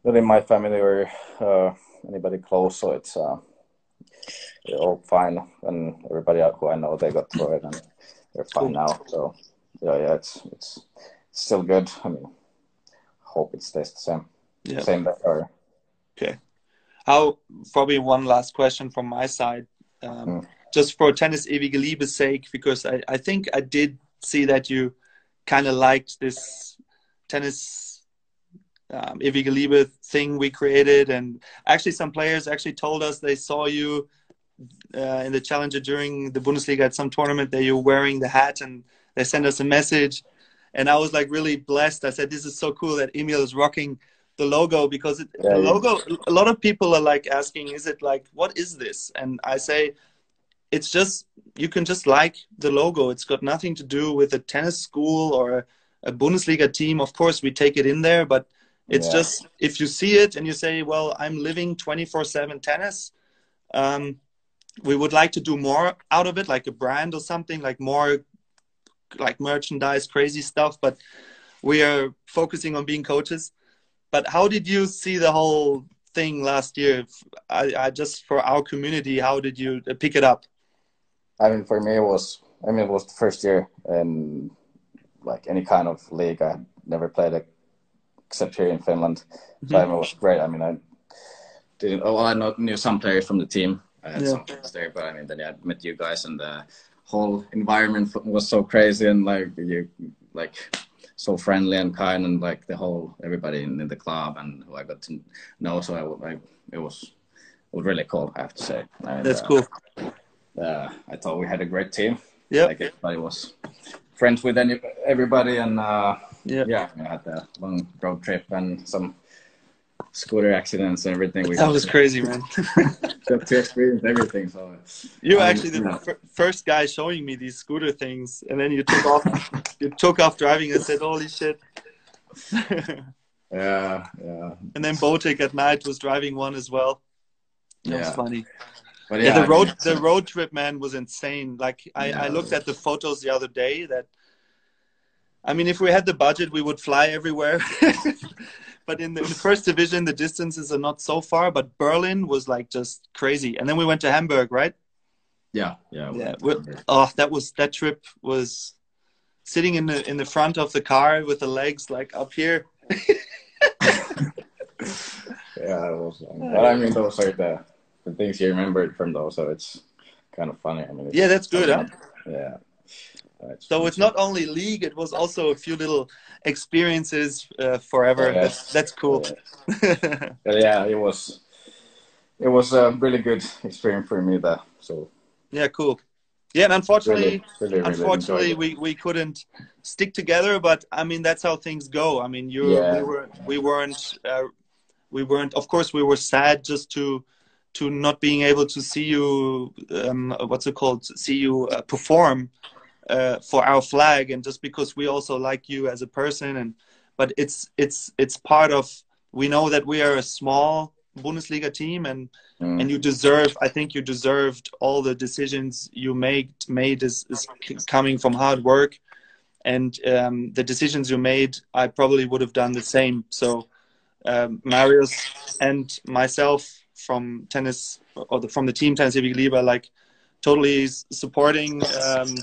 [0.03, 1.73] not in my family or uh,
[2.07, 2.77] anybody close.
[2.77, 3.37] So it's uh,
[4.77, 7.81] all fine, and everybody who I know they got through it, and
[8.33, 8.87] they're fine cool.
[8.87, 9.01] now.
[9.07, 9.35] So
[9.81, 10.79] yeah, yeah, it's it's
[11.31, 11.91] still good.
[12.03, 12.25] I mean,
[13.33, 14.25] hope it stays the same.
[14.63, 14.81] Yeah.
[14.81, 15.49] Same better.
[16.17, 16.37] Okay.
[17.05, 17.39] How
[17.73, 19.65] probably one last question from my side,
[20.01, 20.47] um, mm.
[20.73, 24.93] just for tennis ewige Liebe's sake, because I, I think I did see that you
[25.45, 26.77] kind of liked this
[27.27, 28.03] tennis
[28.91, 33.65] um, ewige Liebe thing we created, and actually some players actually told us they saw
[33.65, 34.09] you
[34.95, 38.61] uh, in the Challenger during the Bundesliga at some tournament that you're wearing the hat,
[38.61, 38.83] and
[39.15, 40.23] they sent us a message
[40.73, 42.05] and I was like really blessed.
[42.05, 43.99] I said, "This is so cool that Emil is rocking
[44.37, 45.69] the logo because it, yeah, the yeah.
[45.69, 45.99] logo.
[46.27, 49.57] A lot of people are like asking, "Is it like what is this?" And I
[49.57, 49.93] say,
[50.71, 53.09] "It's just you can just like the logo.
[53.09, 55.67] It's got nothing to do with a tennis school or
[56.03, 57.01] a Bundesliga team.
[57.01, 58.47] Of course, we take it in there, but
[58.87, 59.13] it's yeah.
[59.19, 63.11] just if you see it and you say, "Well, I'm living 24/7 tennis."
[63.73, 64.19] Um,
[64.83, 67.79] we would like to do more out of it, like a brand or something, like
[67.79, 68.25] more
[69.17, 70.97] like merchandise, crazy stuff, but
[71.61, 73.51] we are focusing on being coaches.
[74.11, 77.05] But how did you see the whole thing last year?
[77.49, 80.45] I, I just for our community, how did you pick it up?
[81.39, 82.41] I mean, for me, it was.
[82.67, 84.51] I mean, it was the first year in
[85.23, 86.41] like any kind of league.
[86.41, 87.47] I had never played it
[88.25, 89.19] except here in Finland.
[89.19, 89.25] So
[89.65, 89.75] mm-hmm.
[89.75, 90.39] I mean, it was great.
[90.39, 90.77] I mean, I
[91.77, 92.01] didn't.
[92.03, 93.81] Oh, I knew some players from the team.
[94.03, 94.29] I had yeah.
[94.29, 96.63] some players there, but I mean, then I met you guys, and uh,
[97.09, 99.89] whole environment was so crazy and like you
[100.33, 100.53] like
[101.15, 104.75] so friendly and kind and like the whole everybody in, in the club and who
[104.75, 105.19] I got to
[105.59, 105.81] know.
[105.81, 106.31] So I, I
[106.71, 107.11] it was
[107.71, 108.31] it was really cool.
[108.35, 108.83] I have to say.
[109.07, 109.67] And, That's uh, cool.
[110.61, 112.19] Uh, I thought we had a great team.
[112.51, 112.65] Yeah.
[112.65, 113.53] Like everybody was
[114.13, 118.87] friends with any, everybody and uh, yeah, yeah, I had a long road trip and
[118.87, 119.15] some
[120.11, 121.47] scooter accidents and everything.
[121.47, 122.41] We that was crazy, man.
[123.27, 124.49] to experience everything.
[124.49, 124.75] So
[125.21, 129.05] you um, actually the first guy showing me these scooter things, and then you took
[129.05, 129.75] off.
[129.79, 131.59] you took off driving and said, "Holy shit!"
[132.51, 134.55] yeah, yeah.
[134.75, 137.01] And then Botic at night was driving one as well.
[137.83, 137.99] That yeah.
[137.99, 138.45] was funny.
[139.09, 141.57] But yeah, yeah the road mean, the road trip man was insane.
[141.57, 142.23] Like I, yeah.
[142.23, 144.05] I looked at the photos the other day that
[145.43, 147.59] I mean if we had the budget we would fly everywhere.
[148.89, 151.51] but in the, in the, first division, the distances are not so far.
[151.51, 154.73] But Berlin was like just crazy, and then we went to Hamburg, right?
[155.53, 156.33] Yeah, yeah, yeah.
[156.87, 158.73] Oh, that was that trip was
[159.43, 162.65] sitting in the in the front of the car with the legs like up here.
[162.89, 163.05] yeah,
[165.91, 166.23] it was.
[166.23, 167.63] Uh, but I mean, those are the
[168.05, 169.83] the things you remembered from those, so it's
[170.35, 170.83] kind of funny.
[170.83, 171.69] I mean, yeah, that's good.
[171.69, 171.85] Huh?
[172.25, 172.57] Yeah.
[173.59, 176.09] So it's not only league; it was also a few little
[176.45, 178.31] experiences uh, forever.
[178.31, 178.71] Yes.
[178.71, 179.25] That's, that's cool.
[179.81, 180.29] Yeah.
[180.45, 181.41] yeah, it was.
[182.39, 184.59] It was a really good experience for me there.
[184.79, 185.09] So.
[185.51, 185.99] Yeah, cool.
[186.53, 189.45] Yeah, and unfortunately, really, really, unfortunately, we, we couldn't
[189.83, 190.59] stick together.
[190.59, 192.21] But I mean, that's how things go.
[192.21, 192.95] I mean, you yeah.
[192.95, 194.43] we were we weren't uh,
[195.11, 195.53] we weren't.
[195.53, 197.23] Of course, we were sad just to
[197.73, 199.73] to not being able to see you.
[199.91, 201.05] Um, what's it called?
[201.05, 202.49] See you uh, perform
[203.09, 206.73] uh, for our flag and just because we also like you as a person and
[207.17, 208.89] but it's it's it's part of
[209.31, 212.29] we know that we are a small Bundesliga team, and
[212.61, 212.79] mm.
[212.79, 213.55] and you deserve.
[213.61, 217.47] I think you deserved all the decisions you made made is, is
[217.85, 218.99] coming from hard work,
[219.65, 223.25] and um, the decisions you made, I probably would have done the same.
[223.29, 223.67] So,
[224.25, 229.89] um, Marius and myself from tennis or the, from the team Tennis Liebe, like
[230.41, 232.35] totally supporting um,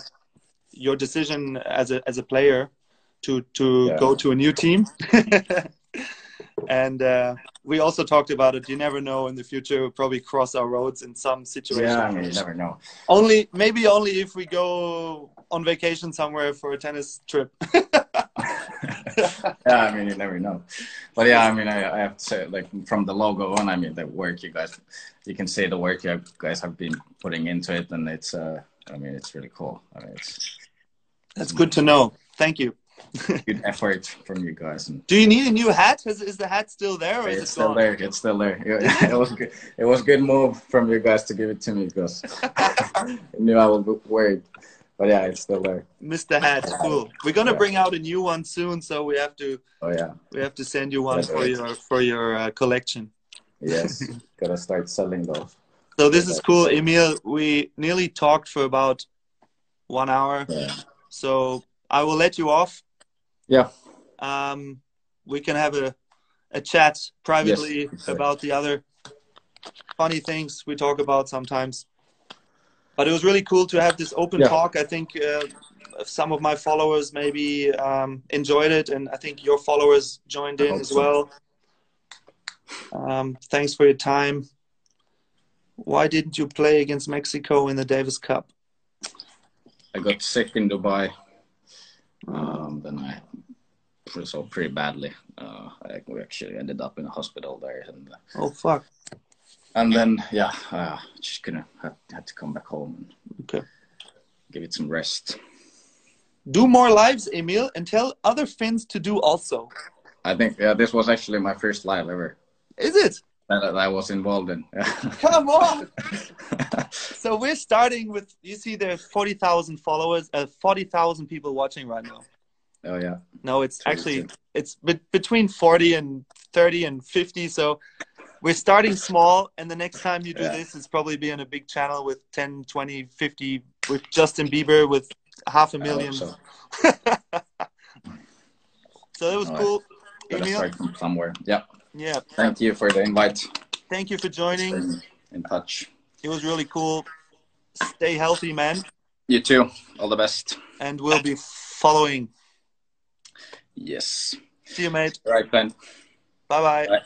[0.77, 2.71] your decision as a as a player
[3.23, 3.97] to to yeah.
[3.99, 4.87] go to a new team.
[6.69, 8.69] and uh, we also talked about it.
[8.69, 9.81] You never know in the future.
[9.81, 11.85] We'll probably cross our roads in some situation.
[11.85, 12.79] Yeah, I mean, you never know.
[13.09, 17.53] Only maybe only if we go on vacation somewhere for a tennis trip.
[19.67, 20.63] yeah, I mean, you never know.
[21.15, 23.77] But yeah, I mean, I, I, have to say, like from the logo on, I
[23.77, 24.79] mean, the work you guys,
[25.25, 28.61] you can see the work you guys have been putting into it, and it's, uh,
[28.93, 29.83] I mean, it's really cool.
[29.95, 30.59] I mean, it's.
[31.37, 32.15] That's good to know.
[32.37, 32.75] Thank you.
[33.47, 34.87] good effort from you guys.
[34.87, 36.03] Do you need a new hat?
[36.07, 37.95] Is, is the hat still there, or is it's it still there?
[37.95, 38.57] It's still there.
[38.67, 39.53] It, it was good.
[39.77, 43.57] It was good move from you guys to give it to me because I knew
[43.57, 44.45] I would wear it.
[44.99, 45.85] But yeah, it's still there.
[46.03, 46.41] Mr.
[46.41, 47.11] Hat, cool.
[47.25, 47.59] We're gonna yeah.
[47.59, 49.61] bring out a new one soon, so we have to.
[49.83, 50.13] Oh yeah.
[50.33, 53.11] We have to send you one for your for your uh, collection.
[53.61, 54.03] Yes,
[54.41, 55.57] gotta start selling those.
[55.99, 57.19] So this is cool, Emil.
[57.25, 59.05] We nearly talked for about
[59.87, 60.47] one hour.
[60.49, 60.75] Yeah.
[61.17, 62.83] So I will let you off.
[63.49, 63.69] Yeah.
[64.19, 64.81] Um,
[65.25, 65.95] we can have a
[66.53, 68.85] a chat privately yes, about the other
[69.97, 71.87] funny things we talk about sometimes.
[72.97, 74.49] But it was really cool to have this open yeah.
[74.49, 74.77] talk.
[74.77, 75.43] I think uh,
[76.05, 80.81] some of my followers maybe um, enjoyed it, and I think your followers joined in
[80.81, 81.31] as well.
[82.93, 84.49] Um, thanks for your time.
[85.77, 88.51] Why didn't you play against Mexico in the Davis Cup?
[89.97, 91.11] I got sick in Dubai.
[92.29, 93.21] Um, then I
[94.25, 95.13] so pretty badly.
[95.39, 97.85] Uh, I, we actually ended up in a hospital there.
[97.89, 98.85] And, uh, oh fuck!
[99.75, 103.07] And then yeah, uh, just gonna had, had to come back home
[103.39, 103.67] and okay.
[104.53, 105.39] give it some rest.
[106.51, 109.69] Do more lives, Emil, and tell other Finns to do also.
[110.25, 112.37] I think yeah, this was actually my first live ever.
[112.77, 113.21] Is it?
[113.49, 114.65] That, I was involved in.
[115.21, 115.89] Come on!
[116.91, 121.87] so we're starting with you see there's forty thousand followers, uh, forty thousand people watching
[121.87, 122.23] right now.
[122.85, 123.17] Oh yeah.
[123.43, 127.49] No, it's actually it's be- between 40 and 30 and 50.
[127.49, 127.81] So
[128.43, 130.53] we're starting small, and the next time you do yeah.
[130.53, 134.89] this, it's probably be on a big channel with 10, 20, 50 with Justin Bieber
[134.89, 135.11] with
[135.49, 136.13] half a million.
[136.13, 136.35] So.
[139.17, 139.83] so it was All cool.
[140.31, 140.57] Emil?
[140.57, 141.33] Start from somewhere.
[141.45, 141.63] Yeah.
[141.97, 142.21] Yeah.
[142.35, 143.47] Thank you for the invite.
[143.89, 145.01] Thank you for joining.
[145.33, 145.91] In touch.
[146.23, 147.07] It was really cool.
[147.75, 148.83] Stay healthy, man.
[149.29, 149.71] You too.
[149.99, 150.59] All the best.
[150.79, 152.29] And we'll be following.
[153.75, 154.35] Yes.
[154.65, 155.19] See you, mate.
[155.27, 155.71] All right, Ben.
[156.49, 156.87] Bye-bye.
[156.87, 157.01] Bye.